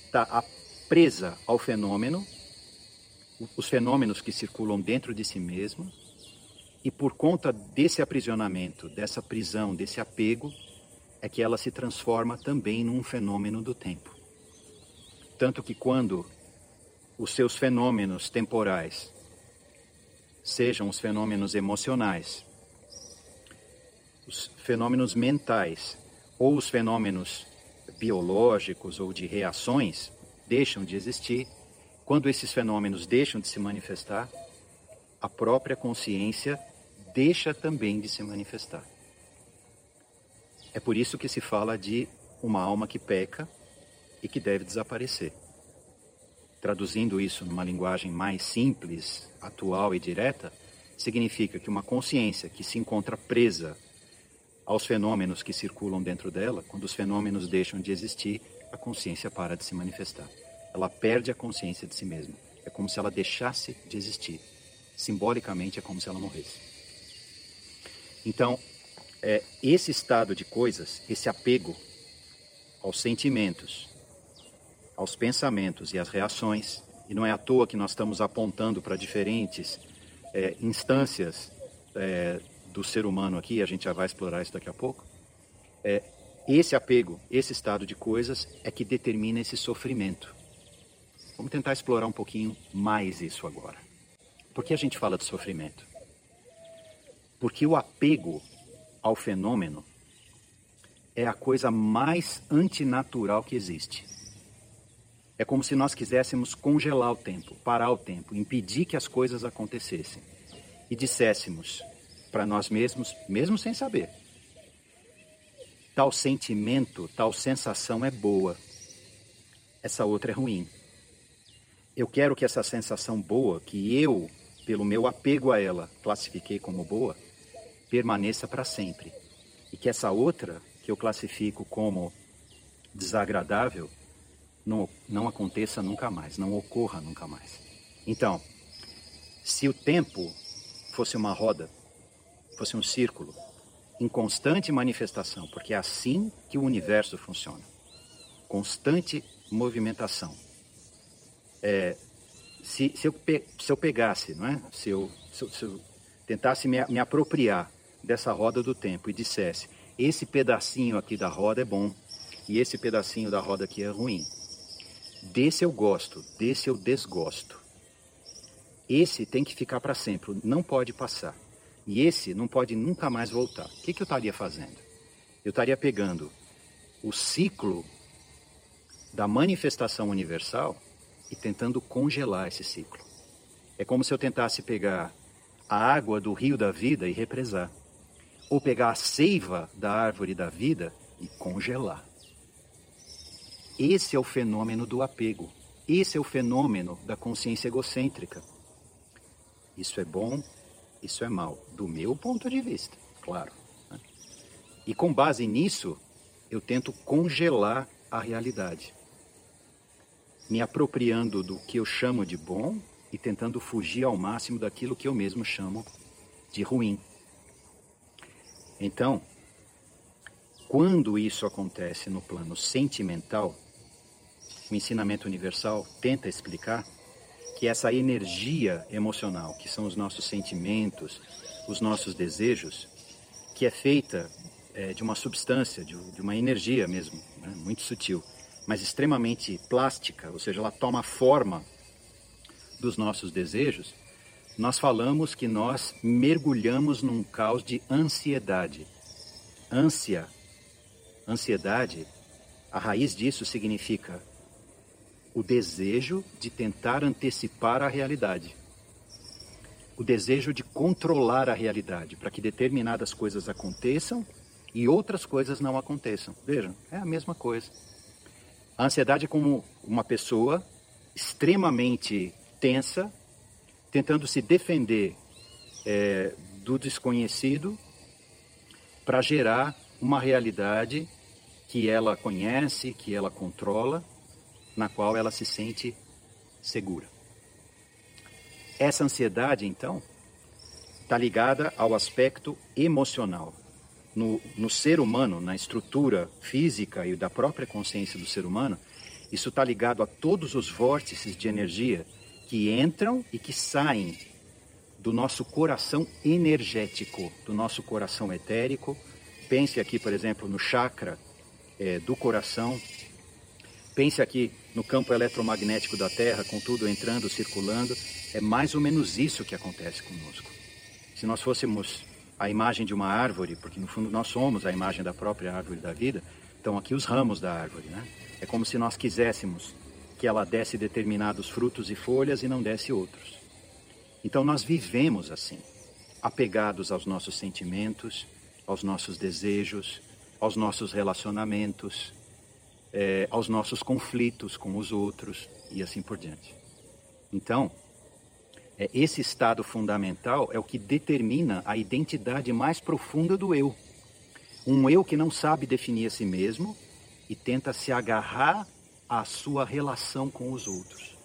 está 0.04 0.44
presa 0.88 1.36
ao 1.46 1.58
fenômeno, 1.58 2.26
os 3.56 3.68
fenômenos 3.68 4.20
que 4.20 4.30
circulam 4.30 4.80
dentro 4.80 5.14
de 5.14 5.24
si 5.24 5.40
mesmo, 5.40 5.90
e 6.84 6.90
por 6.90 7.12
conta 7.14 7.52
desse 7.52 8.02
aprisionamento, 8.02 8.88
dessa 8.88 9.22
prisão, 9.22 9.74
desse 9.74 10.00
apego, 10.00 10.52
é 11.20 11.28
que 11.28 11.42
ela 11.42 11.56
se 11.56 11.70
transforma 11.70 12.36
também 12.36 12.84
num 12.84 13.02
fenômeno 13.02 13.62
do 13.62 13.74
tempo. 13.74 14.14
Tanto 15.38 15.62
que 15.62 15.74
quando 15.74 16.26
os 17.16 17.30
seus 17.32 17.56
fenômenos 17.56 18.28
temporais 18.28 19.12
sejam 20.42 20.88
os 20.88 20.98
fenômenos 20.98 21.54
emocionais, 21.54 22.44
os 24.26 24.50
fenômenos 24.58 25.14
mentais 25.14 25.98
ou 26.38 26.56
os 26.56 26.68
fenômenos 26.68 27.46
biológicos 27.98 29.00
ou 29.00 29.12
de 29.12 29.26
reações, 29.26 30.12
deixam 30.46 30.84
de 30.84 30.96
existir, 30.96 31.46
quando 32.04 32.28
esses 32.28 32.52
fenômenos 32.52 33.06
deixam 33.06 33.40
de 33.40 33.48
se 33.48 33.58
manifestar, 33.58 34.28
a 35.20 35.28
própria 35.28 35.76
consciência 35.76 36.58
deixa 37.14 37.54
também 37.54 38.00
de 38.00 38.08
se 38.08 38.22
manifestar. 38.22 38.84
É 40.74 40.80
por 40.80 40.96
isso 40.96 41.18
que 41.18 41.28
se 41.28 41.40
fala 41.40 41.76
de 41.76 42.08
uma 42.42 42.60
alma 42.60 42.88
que 42.88 42.98
peca 42.98 43.48
e 44.22 44.28
que 44.28 44.40
deve 44.40 44.64
desaparecer. 44.64 45.32
Traduzindo 46.60 47.20
isso 47.20 47.44
numa 47.44 47.64
linguagem 47.64 48.10
mais 48.10 48.42
simples, 48.42 49.28
atual 49.40 49.94
e 49.94 49.98
direta, 49.98 50.52
significa 50.96 51.58
que 51.58 51.68
uma 51.68 51.82
consciência 51.82 52.48
que 52.48 52.64
se 52.64 52.78
encontra 52.78 53.16
presa 53.16 53.76
aos 54.64 54.86
fenômenos 54.86 55.42
que 55.42 55.52
circulam 55.52 56.02
dentro 56.02 56.30
dela, 56.30 56.64
quando 56.66 56.84
os 56.84 56.94
fenômenos 56.94 57.48
deixam 57.48 57.80
de 57.80 57.90
existir, 57.90 58.40
a 58.72 58.76
consciência 58.76 59.30
para 59.30 59.56
de 59.56 59.64
se 59.64 59.74
manifestar. 59.74 60.28
Ela 60.72 60.88
perde 60.88 61.30
a 61.30 61.34
consciência 61.34 61.86
de 61.86 61.94
si 61.94 62.04
mesma. 62.04 62.34
É 62.64 62.70
como 62.70 62.88
se 62.88 62.98
ela 62.98 63.10
deixasse 63.10 63.76
de 63.88 63.96
existir. 63.96 64.40
Simbolicamente, 64.96 65.78
é 65.78 65.82
como 65.82 66.00
se 66.00 66.08
ela 66.08 66.18
morresse. 66.18 66.58
Então, 68.24 68.58
é, 69.20 69.42
esse 69.62 69.90
estado 69.90 70.34
de 70.34 70.44
coisas, 70.44 71.02
esse 71.08 71.28
apego 71.28 71.76
aos 72.82 73.00
sentimentos, 73.00 73.88
aos 74.96 75.16
pensamentos 75.16 75.92
e 75.92 75.98
às 75.98 76.08
reações, 76.08 76.82
e 77.08 77.14
não 77.14 77.26
é 77.26 77.30
à 77.30 77.38
toa 77.38 77.66
que 77.66 77.76
nós 77.76 77.90
estamos 77.90 78.20
apontando 78.20 78.80
para 78.80 78.96
diferentes 78.96 79.78
é, 80.32 80.56
instâncias 80.60 81.50
é, 81.94 82.40
do 82.72 82.82
ser 82.82 83.06
humano 83.06 83.38
aqui, 83.38 83.62
a 83.62 83.66
gente 83.66 83.84
já 83.84 83.92
vai 83.92 84.06
explorar 84.06 84.42
isso 84.42 84.52
daqui 84.52 84.68
a 84.68 84.74
pouco. 84.74 85.04
É, 85.84 86.02
esse 86.48 86.74
apego, 86.74 87.20
esse 87.30 87.52
estado 87.52 87.86
de 87.86 87.94
coisas 87.94 88.48
é 88.64 88.70
que 88.70 88.84
determina 88.84 89.40
esse 89.40 89.56
sofrimento. 89.56 90.34
Vamos 91.36 91.52
tentar 91.52 91.72
explorar 91.72 92.06
um 92.06 92.12
pouquinho 92.12 92.56
mais 92.72 93.20
isso 93.20 93.46
agora. 93.46 93.78
Por 94.52 94.64
que 94.64 94.74
a 94.74 94.76
gente 94.76 94.98
fala 94.98 95.16
de 95.16 95.24
sofrimento? 95.24 95.86
Porque 97.38 97.66
o 97.66 97.76
apego 97.76 98.42
ao 99.02 99.14
fenômeno 99.14 99.84
é 101.14 101.26
a 101.26 101.32
coisa 101.32 101.70
mais 101.70 102.42
antinatural 102.50 103.42
que 103.42 103.54
existe. 103.54 104.06
É 105.38 105.44
como 105.44 105.64
se 105.64 105.74
nós 105.74 105.94
quiséssemos 105.94 106.54
congelar 106.54 107.12
o 107.12 107.16
tempo, 107.16 107.54
parar 107.64 107.90
o 107.90 107.98
tempo, 107.98 108.34
impedir 108.34 108.84
que 108.84 108.96
as 108.96 109.08
coisas 109.08 109.44
acontecessem. 109.44 110.22
E 110.90 110.94
disséssemos 110.94 111.82
para 112.32 112.46
nós 112.46 112.70
mesmos, 112.70 113.14
mesmo 113.28 113.58
sem 113.58 113.74
saber, 113.74 114.08
tal 115.94 116.10
sentimento, 116.10 117.08
tal 117.14 117.32
sensação 117.32 118.04
é 118.04 118.10
boa, 118.10 118.56
essa 119.82 120.04
outra 120.06 120.32
é 120.32 120.34
ruim. 120.34 120.66
Eu 121.94 122.06
quero 122.06 122.34
que 122.34 122.44
essa 122.44 122.62
sensação 122.62 123.20
boa, 123.20 123.60
que 123.60 124.00
eu, 124.00 124.30
pelo 124.64 124.84
meu 124.84 125.06
apego 125.06 125.52
a 125.52 125.60
ela, 125.60 125.90
classifiquei 126.02 126.58
como 126.58 126.82
boa, 126.84 127.14
permaneça 127.90 128.48
para 128.48 128.64
sempre. 128.64 129.12
E 129.70 129.76
que 129.76 129.90
essa 129.90 130.10
outra, 130.10 130.62
que 130.82 130.90
eu 130.90 130.96
classifico 130.96 131.66
como 131.66 132.10
desagradável, 132.94 133.90
não, 134.64 134.88
não 135.06 135.28
aconteça 135.28 135.82
nunca 135.82 136.10
mais, 136.10 136.38
não 136.38 136.56
ocorra 136.56 137.00
nunca 137.00 137.26
mais. 137.26 137.60
Então, 138.06 138.40
se 139.44 139.68
o 139.68 139.74
tempo 139.74 140.32
fosse 140.92 141.16
uma 141.16 141.32
roda, 141.32 141.68
fosse 142.56 142.76
um 142.76 142.82
círculo, 142.82 143.34
em 144.00 144.08
constante 144.08 144.72
manifestação, 144.72 145.46
porque 145.48 145.74
é 145.74 145.76
assim 145.76 146.30
que 146.48 146.58
o 146.58 146.62
universo 146.62 147.16
funciona 147.18 147.72
constante 148.52 149.24
movimentação. 149.50 150.36
É, 151.62 151.96
se, 152.62 152.92
se, 152.94 153.08
eu, 153.08 153.14
se 153.58 153.72
eu 153.72 153.76
pegasse, 153.78 154.34
não 154.34 154.46
é? 154.46 154.60
se, 154.70 154.90
eu, 154.90 155.10
se, 155.32 155.42
eu, 155.42 155.48
se 155.48 155.62
eu 155.62 155.80
tentasse 156.26 156.68
me, 156.68 156.84
me 156.86 156.98
apropriar 156.98 157.72
dessa 158.04 158.30
roda 158.30 158.62
do 158.62 158.74
tempo 158.74 159.08
e 159.08 159.12
dissesse: 159.14 159.70
esse 159.98 160.26
pedacinho 160.26 160.98
aqui 160.98 161.16
da 161.16 161.28
roda 161.28 161.62
é 161.62 161.64
bom 161.64 161.94
e 162.46 162.58
esse 162.58 162.76
pedacinho 162.76 163.30
da 163.30 163.40
roda 163.40 163.64
aqui 163.64 163.82
é 163.82 163.88
ruim. 163.88 164.22
Desse 165.22 165.64
eu 165.64 165.72
gosto, 165.72 166.22
desse 166.38 166.68
eu 166.68 166.76
desgosto. 166.76 167.58
Esse 168.86 169.24
tem 169.24 169.42
que 169.42 169.54
ficar 169.54 169.80
para 169.80 169.94
sempre, 169.94 170.38
não 170.44 170.62
pode 170.62 170.92
passar. 170.92 171.34
E 171.86 172.02
esse 172.02 172.34
não 172.34 172.46
pode 172.46 172.76
nunca 172.76 173.10
mais 173.10 173.30
voltar. 173.30 173.66
O 173.66 173.82
que, 173.82 173.92
que 173.92 174.02
eu 174.02 174.04
estaria 174.04 174.32
fazendo? 174.32 174.76
Eu 175.44 175.50
estaria 175.50 175.76
pegando 175.76 176.30
o 177.02 177.12
ciclo 177.12 177.84
da 179.12 179.26
manifestação 179.26 180.08
universal 180.08 180.76
e 181.30 181.36
tentando 181.36 181.80
congelar 181.80 182.48
esse 182.48 182.62
ciclo. 182.62 183.00
É 183.76 183.84
como 183.84 184.04
se 184.04 184.14
eu 184.14 184.18
tentasse 184.18 184.62
pegar 184.62 185.12
a 185.68 185.76
água 185.76 186.20
do 186.20 186.32
rio 186.32 186.56
da 186.56 186.70
vida 186.70 187.08
e 187.08 187.12
represar, 187.12 187.70
ou 188.50 188.60
pegar 188.60 188.90
a 188.90 188.94
seiva 188.94 189.70
da 189.74 189.90
árvore 189.90 190.34
da 190.34 190.50
vida 190.50 190.92
e 191.20 191.26
congelar. 191.26 192.04
Esse 193.78 194.14
é 194.14 194.18
o 194.18 194.24
fenômeno 194.24 194.86
do 194.86 195.02
apego. 195.02 195.50
Esse 195.88 196.16
é 196.16 196.20
o 196.20 196.24
fenômeno 196.24 196.98
da 197.06 197.16
consciência 197.16 197.68
egocêntrica. 197.68 198.42
Isso 199.76 199.98
é 200.00 200.04
bom, 200.04 200.42
isso 201.02 201.24
é 201.24 201.28
mal, 201.28 201.58
do 201.72 201.88
meu 201.88 202.14
ponto 202.14 202.48
de 202.48 202.60
vista, 202.60 202.96
claro. 203.20 203.52
Né? 203.90 204.00
E 204.86 204.94
com 204.94 205.12
base 205.12 205.46
nisso, 205.46 205.98
eu 206.50 206.60
tento 206.60 206.92
congelar 206.92 207.88
a 208.10 208.20
realidade 208.20 208.94
me 210.48 210.60
apropriando 210.60 211.42
do 211.42 211.58
que 211.60 211.78
eu 211.78 211.84
chamo 211.84 212.26
de 212.26 212.36
bom 212.36 212.78
e 213.10 213.16
tentando 213.16 213.58
fugir 213.58 214.04
ao 214.04 214.16
máximo 214.16 214.58
daquilo 214.58 214.94
que 214.94 215.08
eu 215.08 215.14
mesmo 215.14 215.44
chamo 215.44 215.84
de 216.52 216.62
ruim. 216.62 216.98
Então, 218.78 219.22
quando 220.68 221.18
isso 221.18 221.46
acontece 221.46 222.10
no 222.10 222.20
plano 222.20 222.56
sentimental, 222.56 223.54
o 224.70 224.74
ensinamento 224.74 225.26
universal 225.26 225.86
tenta 226.00 226.28
explicar 226.28 226.86
que 227.58 227.68
essa 227.68 227.92
energia 227.92 228.84
emocional, 228.90 229.54
que 229.54 229.68
são 229.68 229.86
os 229.86 229.94
nossos 229.94 230.24
sentimentos, 230.24 231.20
os 231.68 231.80
nossos 231.80 232.14
desejos, 232.14 232.88
que 233.54 233.66
é 233.66 233.70
feita 233.70 234.30
é, 234.74 234.92
de 234.92 235.02
uma 235.02 235.14
substância, 235.14 235.84
de, 235.84 235.94
de 236.12 236.20
uma 236.20 236.34
energia 236.34 236.88
mesmo, 236.88 237.22
né, 237.38 237.52
muito 237.56 237.82
sutil, 237.82 238.22
mas 238.66 238.80
extremamente 238.80 239.60
plástica, 239.68 240.30
ou 240.30 240.38
seja, 240.38 240.60
ela 240.60 240.70
toma 240.70 241.02
forma 241.02 241.64
dos 242.80 242.96
nossos 242.96 243.30
desejos, 243.30 243.94
nós 244.58 244.78
falamos 244.78 245.34
que 245.34 245.48
nós 245.48 245.94
mergulhamos 246.02 247.02
num 247.02 247.22
caos 247.22 247.64
de 247.64 247.80
ansiedade. 247.90 248.86
Ânsia, 249.70 250.26
ansiedade, 251.26 252.06
a 252.70 252.78
raiz 252.78 253.14
disso 253.14 253.44
significa 253.44 254.22
o 255.34 255.42
desejo 255.42 256.24
de 256.38 256.50
tentar 256.50 257.02
antecipar 257.02 257.82
a 257.82 257.88
realidade. 257.88 258.54
O 259.96 260.04
desejo 260.04 260.52
de 260.52 260.62
controlar 260.62 261.48
a 261.48 261.54
realidade 261.54 262.16
para 262.16 262.30
que 262.30 262.40
determinadas 262.40 263.14
coisas 263.14 263.48
aconteçam 263.48 264.26
e 264.74 264.88
outras 264.88 265.24
coisas 265.26 265.60
não 265.60 265.76
aconteçam. 265.76 266.34
Vejam, 266.46 266.74
é 266.90 266.96
a 266.96 267.04
mesma 267.04 267.34
coisa. 267.34 267.70
A 268.76 268.86
ansiedade 268.86 269.26
é 269.26 269.28
como 269.28 269.64
uma 269.84 270.02
pessoa 270.02 270.64
extremamente 271.14 272.32
tensa, 272.58 273.12
tentando 273.90 274.26
se 274.26 274.40
defender 274.40 275.14
é, 275.84 276.34
do 276.58 276.78
desconhecido 276.78 277.78
para 279.04 279.20
gerar 279.20 279.76
uma 280.00 280.18
realidade 280.18 281.08
que 281.68 281.88
ela 281.88 282.16
conhece, 282.16 282.92
que 282.92 283.14
ela 283.14 283.30
controla, 283.30 284.02
na 284.76 284.88
qual 284.88 285.16
ela 285.16 285.30
se 285.30 285.44
sente 285.44 285.94
segura. 286.60 287.06
Essa 288.78 289.04
ansiedade, 289.04 289.66
então, 289.66 290.02
está 291.02 291.16
ligada 291.16 291.72
ao 291.76 291.94
aspecto 291.94 292.56
emocional 292.76 293.54
no, 294.14 294.40
no 294.56 294.68
ser 294.68 295.00
humano, 295.00 295.40
na 295.40 295.54
estrutura 295.54 296.28
física 296.40 297.06
e 297.06 297.16
da 297.16 297.30
própria 297.30 297.66
consciência 297.66 298.18
do 298.18 298.26
ser 298.26 298.44
humano, 298.44 298.78
isso 299.30 299.48
está 299.48 299.64
ligado 299.64 300.02
a 300.02 300.06
todos 300.06 300.54
os 300.54 300.70
vórtices 300.70 301.36
de 301.36 301.48
energia 301.48 302.06
que 302.48 302.70
entram 302.70 303.24
e 303.32 303.38
que 303.38 303.52
saem 303.52 304.18
do 304.98 305.12
nosso 305.12 305.44
coração 305.44 306.06
energético, 306.24 307.32
do 307.46 307.54
nosso 307.54 307.82
coração 307.82 308.32
etérico. 308.32 308.96
Pense 309.48 309.80
aqui, 309.80 309.98
por 309.98 310.12
exemplo, 310.12 310.46
no 310.46 310.58
chakra 310.58 311.18
é, 311.80 311.98
do 311.98 312.14
coração. 312.14 312.78
Pense 313.94 314.22
aqui 314.22 314.50
no 314.74 314.82
campo 314.82 315.12
eletromagnético 315.12 315.96
da 315.96 316.08
Terra, 316.08 316.44
com 316.44 316.58
tudo 316.58 316.88
entrando, 316.88 317.28
circulando. 317.28 317.96
É 318.32 318.40
mais 318.40 318.74
ou 318.74 318.80
menos 318.80 319.18
isso 319.18 319.44
que 319.44 319.54
acontece 319.54 320.02
conosco. 320.02 320.50
Se 321.14 321.26
nós 321.26 321.42
fôssemos 321.42 322.04
a 322.38 322.48
imagem 322.48 322.86
de 322.86 322.94
uma 322.94 323.06
árvore, 323.06 323.54
porque 323.54 323.78
no 323.78 323.86
fundo 323.86 324.10
nós 324.10 324.28
somos 324.28 324.64
a 324.64 324.72
imagem 324.72 325.04
da 325.04 325.12
própria 325.12 325.54
árvore 325.54 325.78
da 325.78 325.92
vida, 325.92 326.22
estão 326.56 326.78
aqui 326.78 326.94
os 326.94 327.04
ramos 327.04 327.38
da 327.38 327.52
árvore, 327.52 327.86
né? 327.88 328.06
É 328.40 328.46
como 328.46 328.64
se 328.64 328.78
nós 328.78 328.96
quiséssemos 328.96 329.74
que 330.18 330.26
ela 330.26 330.44
desse 330.44 330.78
determinados 330.78 331.48
frutos 331.48 331.90
e 331.90 331.94
folhas 331.94 332.42
e 332.42 332.48
não 332.48 332.62
desse 332.62 332.92
outros. 332.92 333.36
Então 334.24 334.42
nós 334.42 334.62
vivemos 334.64 335.30
assim, 335.30 335.58
apegados 336.22 336.90
aos 336.90 337.04
nossos 337.04 337.36
sentimentos, 337.36 338.26
aos 338.66 338.82
nossos 338.82 339.18
desejos, 339.18 340.00
aos 340.40 340.56
nossos 340.56 340.92
relacionamentos, 340.92 342.12
é, 342.92 343.26
aos 343.30 343.48
nossos 343.48 343.82
conflitos 343.82 344.56
com 344.56 344.76
os 344.76 344.92
outros 344.92 345.48
e 345.70 345.82
assim 345.82 346.02
por 346.02 346.18
diante. 346.18 346.54
Então, 347.32 347.70
é, 348.78 348.90
esse 348.92 349.20
estado 349.20 349.64
fundamental 349.64 350.50
é 350.52 350.58
o 350.58 350.62
que 350.62 350.78
determina 350.78 351.62
a 351.64 351.76
identidade 351.76 352.52
mais 352.52 352.80
profunda 352.80 353.36
do 353.36 353.54
eu. 353.54 353.74
Um 354.66 354.88
eu 354.88 355.04
que 355.04 355.16
não 355.16 355.30
sabe 355.30 355.66
definir 355.66 356.06
a 356.06 356.10
si 356.10 356.24
mesmo 356.24 356.76
e 357.28 357.34
tenta 357.34 357.72
se 357.72 357.90
agarrar 357.90 358.66
à 359.08 359.24
sua 359.24 359.64
relação 359.64 360.30
com 360.30 360.52
os 360.52 360.66
outros. 360.66 361.16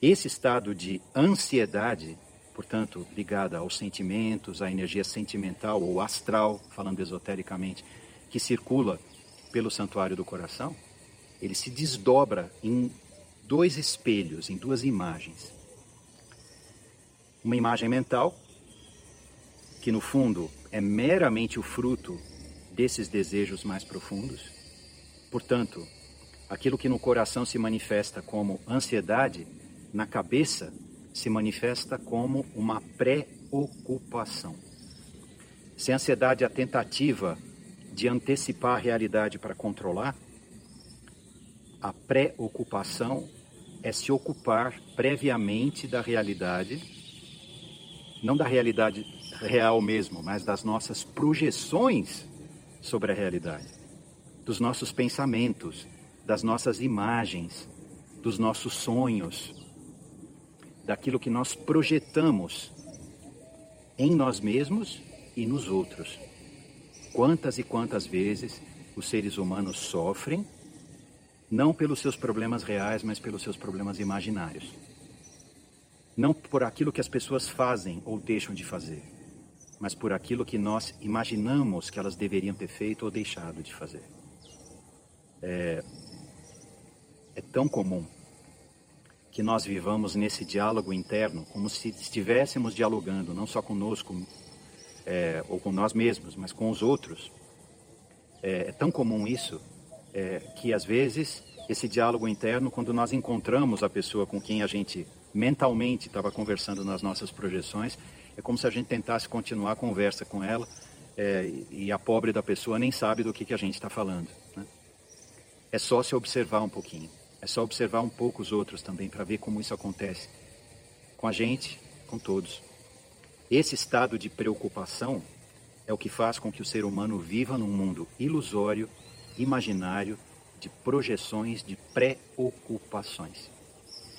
Esse 0.00 0.26
estado 0.26 0.74
de 0.74 1.00
ansiedade, 1.14 2.18
portanto, 2.54 3.06
ligada 3.16 3.58
aos 3.58 3.76
sentimentos, 3.76 4.60
à 4.60 4.70
energia 4.70 5.04
sentimental 5.04 5.82
ou 5.82 6.00
astral, 6.00 6.60
falando 6.70 7.00
esotericamente, 7.00 7.84
que 8.28 8.38
circula 8.38 8.98
pelo 9.56 9.70
santuário 9.70 10.14
do 10.14 10.22
coração, 10.22 10.76
ele 11.40 11.54
se 11.54 11.70
desdobra 11.70 12.52
em 12.62 12.92
dois 13.44 13.78
espelhos, 13.78 14.50
em 14.50 14.56
duas 14.58 14.84
imagens. 14.84 15.50
Uma 17.42 17.56
imagem 17.56 17.88
mental, 17.88 18.38
que 19.80 19.90
no 19.90 19.98
fundo 19.98 20.50
é 20.70 20.78
meramente 20.78 21.58
o 21.58 21.62
fruto 21.62 22.20
desses 22.70 23.08
desejos 23.08 23.64
mais 23.64 23.82
profundos. 23.82 24.42
Portanto, 25.30 25.88
aquilo 26.50 26.76
que 26.76 26.86
no 26.86 26.98
coração 26.98 27.46
se 27.46 27.56
manifesta 27.56 28.20
como 28.20 28.60
ansiedade, 28.68 29.46
na 29.90 30.06
cabeça 30.06 30.70
se 31.14 31.30
manifesta 31.30 31.96
como 31.98 32.44
uma 32.54 32.82
preocupação. 32.98 34.54
Se 35.78 35.92
a 35.92 35.94
ansiedade 35.94 36.44
é 36.44 36.46
a 36.46 36.50
tentativa 36.50 37.38
de 37.96 38.08
antecipar 38.08 38.76
a 38.76 38.78
realidade 38.78 39.38
para 39.38 39.54
controlar, 39.54 40.14
a 41.80 41.94
preocupação 41.94 43.26
é 43.82 43.90
se 43.90 44.12
ocupar 44.12 44.78
previamente 44.94 45.88
da 45.88 46.02
realidade, 46.02 46.82
não 48.22 48.36
da 48.36 48.44
realidade 48.44 49.02
real 49.40 49.80
mesmo, 49.80 50.22
mas 50.22 50.44
das 50.44 50.62
nossas 50.62 51.04
projeções 51.04 52.28
sobre 52.82 53.12
a 53.12 53.14
realidade, 53.14 53.66
dos 54.44 54.60
nossos 54.60 54.92
pensamentos, 54.92 55.86
das 56.26 56.42
nossas 56.42 56.82
imagens, 56.82 57.66
dos 58.22 58.38
nossos 58.38 58.74
sonhos, 58.74 59.54
daquilo 60.84 61.18
que 61.18 61.30
nós 61.30 61.54
projetamos 61.54 62.70
em 63.96 64.14
nós 64.14 64.38
mesmos 64.38 65.00
e 65.34 65.46
nos 65.46 65.66
outros. 65.66 66.18
Quantas 67.16 67.56
e 67.56 67.62
quantas 67.62 68.06
vezes 68.06 68.60
os 68.94 69.08
seres 69.08 69.38
humanos 69.38 69.78
sofrem, 69.78 70.46
não 71.50 71.72
pelos 71.72 71.98
seus 71.98 72.14
problemas 72.14 72.62
reais, 72.62 73.02
mas 73.02 73.18
pelos 73.18 73.40
seus 73.40 73.56
problemas 73.56 73.98
imaginários. 73.98 74.70
Não 76.14 76.34
por 76.34 76.62
aquilo 76.62 76.92
que 76.92 77.00
as 77.00 77.08
pessoas 77.08 77.48
fazem 77.48 78.02
ou 78.04 78.20
deixam 78.20 78.54
de 78.54 78.62
fazer, 78.62 79.02
mas 79.80 79.94
por 79.94 80.12
aquilo 80.12 80.44
que 80.44 80.58
nós 80.58 80.94
imaginamos 81.00 81.88
que 81.88 81.98
elas 81.98 82.16
deveriam 82.16 82.54
ter 82.54 82.68
feito 82.68 83.06
ou 83.06 83.10
deixado 83.10 83.62
de 83.62 83.72
fazer. 83.72 84.02
É, 85.40 85.82
é 87.34 87.40
tão 87.40 87.66
comum 87.66 88.04
que 89.32 89.42
nós 89.42 89.64
vivamos 89.64 90.14
nesse 90.14 90.44
diálogo 90.44 90.92
interno 90.92 91.46
como 91.46 91.70
se 91.70 91.88
estivéssemos 91.88 92.74
dialogando 92.74 93.32
não 93.32 93.46
só 93.46 93.62
conosco 93.62 94.14
é, 95.06 95.42
ou 95.48 95.60
com 95.60 95.70
nós 95.70 95.92
mesmos, 95.92 96.34
mas 96.34 96.52
com 96.52 96.68
os 96.68 96.82
outros. 96.82 97.30
É, 98.42 98.68
é 98.68 98.72
tão 98.72 98.90
comum 98.90 99.26
isso 99.26 99.60
é, 100.12 100.40
que 100.56 100.74
às 100.74 100.84
vezes 100.84 101.42
esse 101.68 101.88
diálogo 101.88 102.28
interno, 102.28 102.70
quando 102.70 102.92
nós 102.92 103.12
encontramos 103.12 103.82
a 103.82 103.88
pessoa 103.88 104.26
com 104.26 104.40
quem 104.40 104.62
a 104.62 104.66
gente 104.66 105.06
mentalmente 105.32 106.08
estava 106.08 106.30
conversando 106.30 106.84
nas 106.84 107.02
nossas 107.02 107.30
projeções, 107.30 107.98
é 108.36 108.42
como 108.42 108.58
se 108.58 108.66
a 108.66 108.70
gente 108.70 108.86
tentasse 108.86 109.28
continuar 109.28 109.72
a 109.72 109.76
conversa 109.76 110.24
com 110.24 110.42
ela 110.42 110.68
é, 111.16 111.50
e 111.70 111.90
a 111.90 111.98
pobre 111.98 112.32
da 112.32 112.42
pessoa 112.42 112.78
nem 112.78 112.92
sabe 112.92 113.22
do 113.22 113.32
que, 113.32 113.44
que 113.44 113.54
a 113.54 113.56
gente 113.56 113.74
está 113.74 113.88
falando. 113.88 114.28
Né? 114.56 114.64
É 115.72 115.78
só 115.78 116.02
se 116.02 116.14
observar 116.14 116.62
um 116.62 116.68
pouquinho, 116.68 117.10
é 117.40 117.46
só 117.46 117.62
observar 117.62 118.00
um 118.00 118.08
pouco 118.08 118.42
os 118.42 118.52
outros 118.52 118.82
também 118.82 119.08
para 119.08 119.24
ver 119.24 119.38
como 119.38 119.60
isso 119.60 119.74
acontece 119.74 120.28
com 121.16 121.26
a 121.26 121.32
gente, 121.32 121.80
com 122.06 122.18
todos. 122.18 122.62
Esse 123.50 123.74
estado 123.74 124.18
de 124.18 124.28
preocupação 124.28 125.22
é 125.86 125.92
o 125.92 125.98
que 125.98 126.08
faz 126.08 126.38
com 126.38 126.50
que 126.50 126.62
o 126.62 126.64
ser 126.64 126.84
humano 126.84 127.18
viva 127.18 127.56
num 127.56 127.68
mundo 127.68 128.08
ilusório, 128.18 128.88
imaginário, 129.38 130.18
de 130.58 130.68
projeções, 130.68 131.62
de 131.62 131.76
preocupações. 131.94 133.50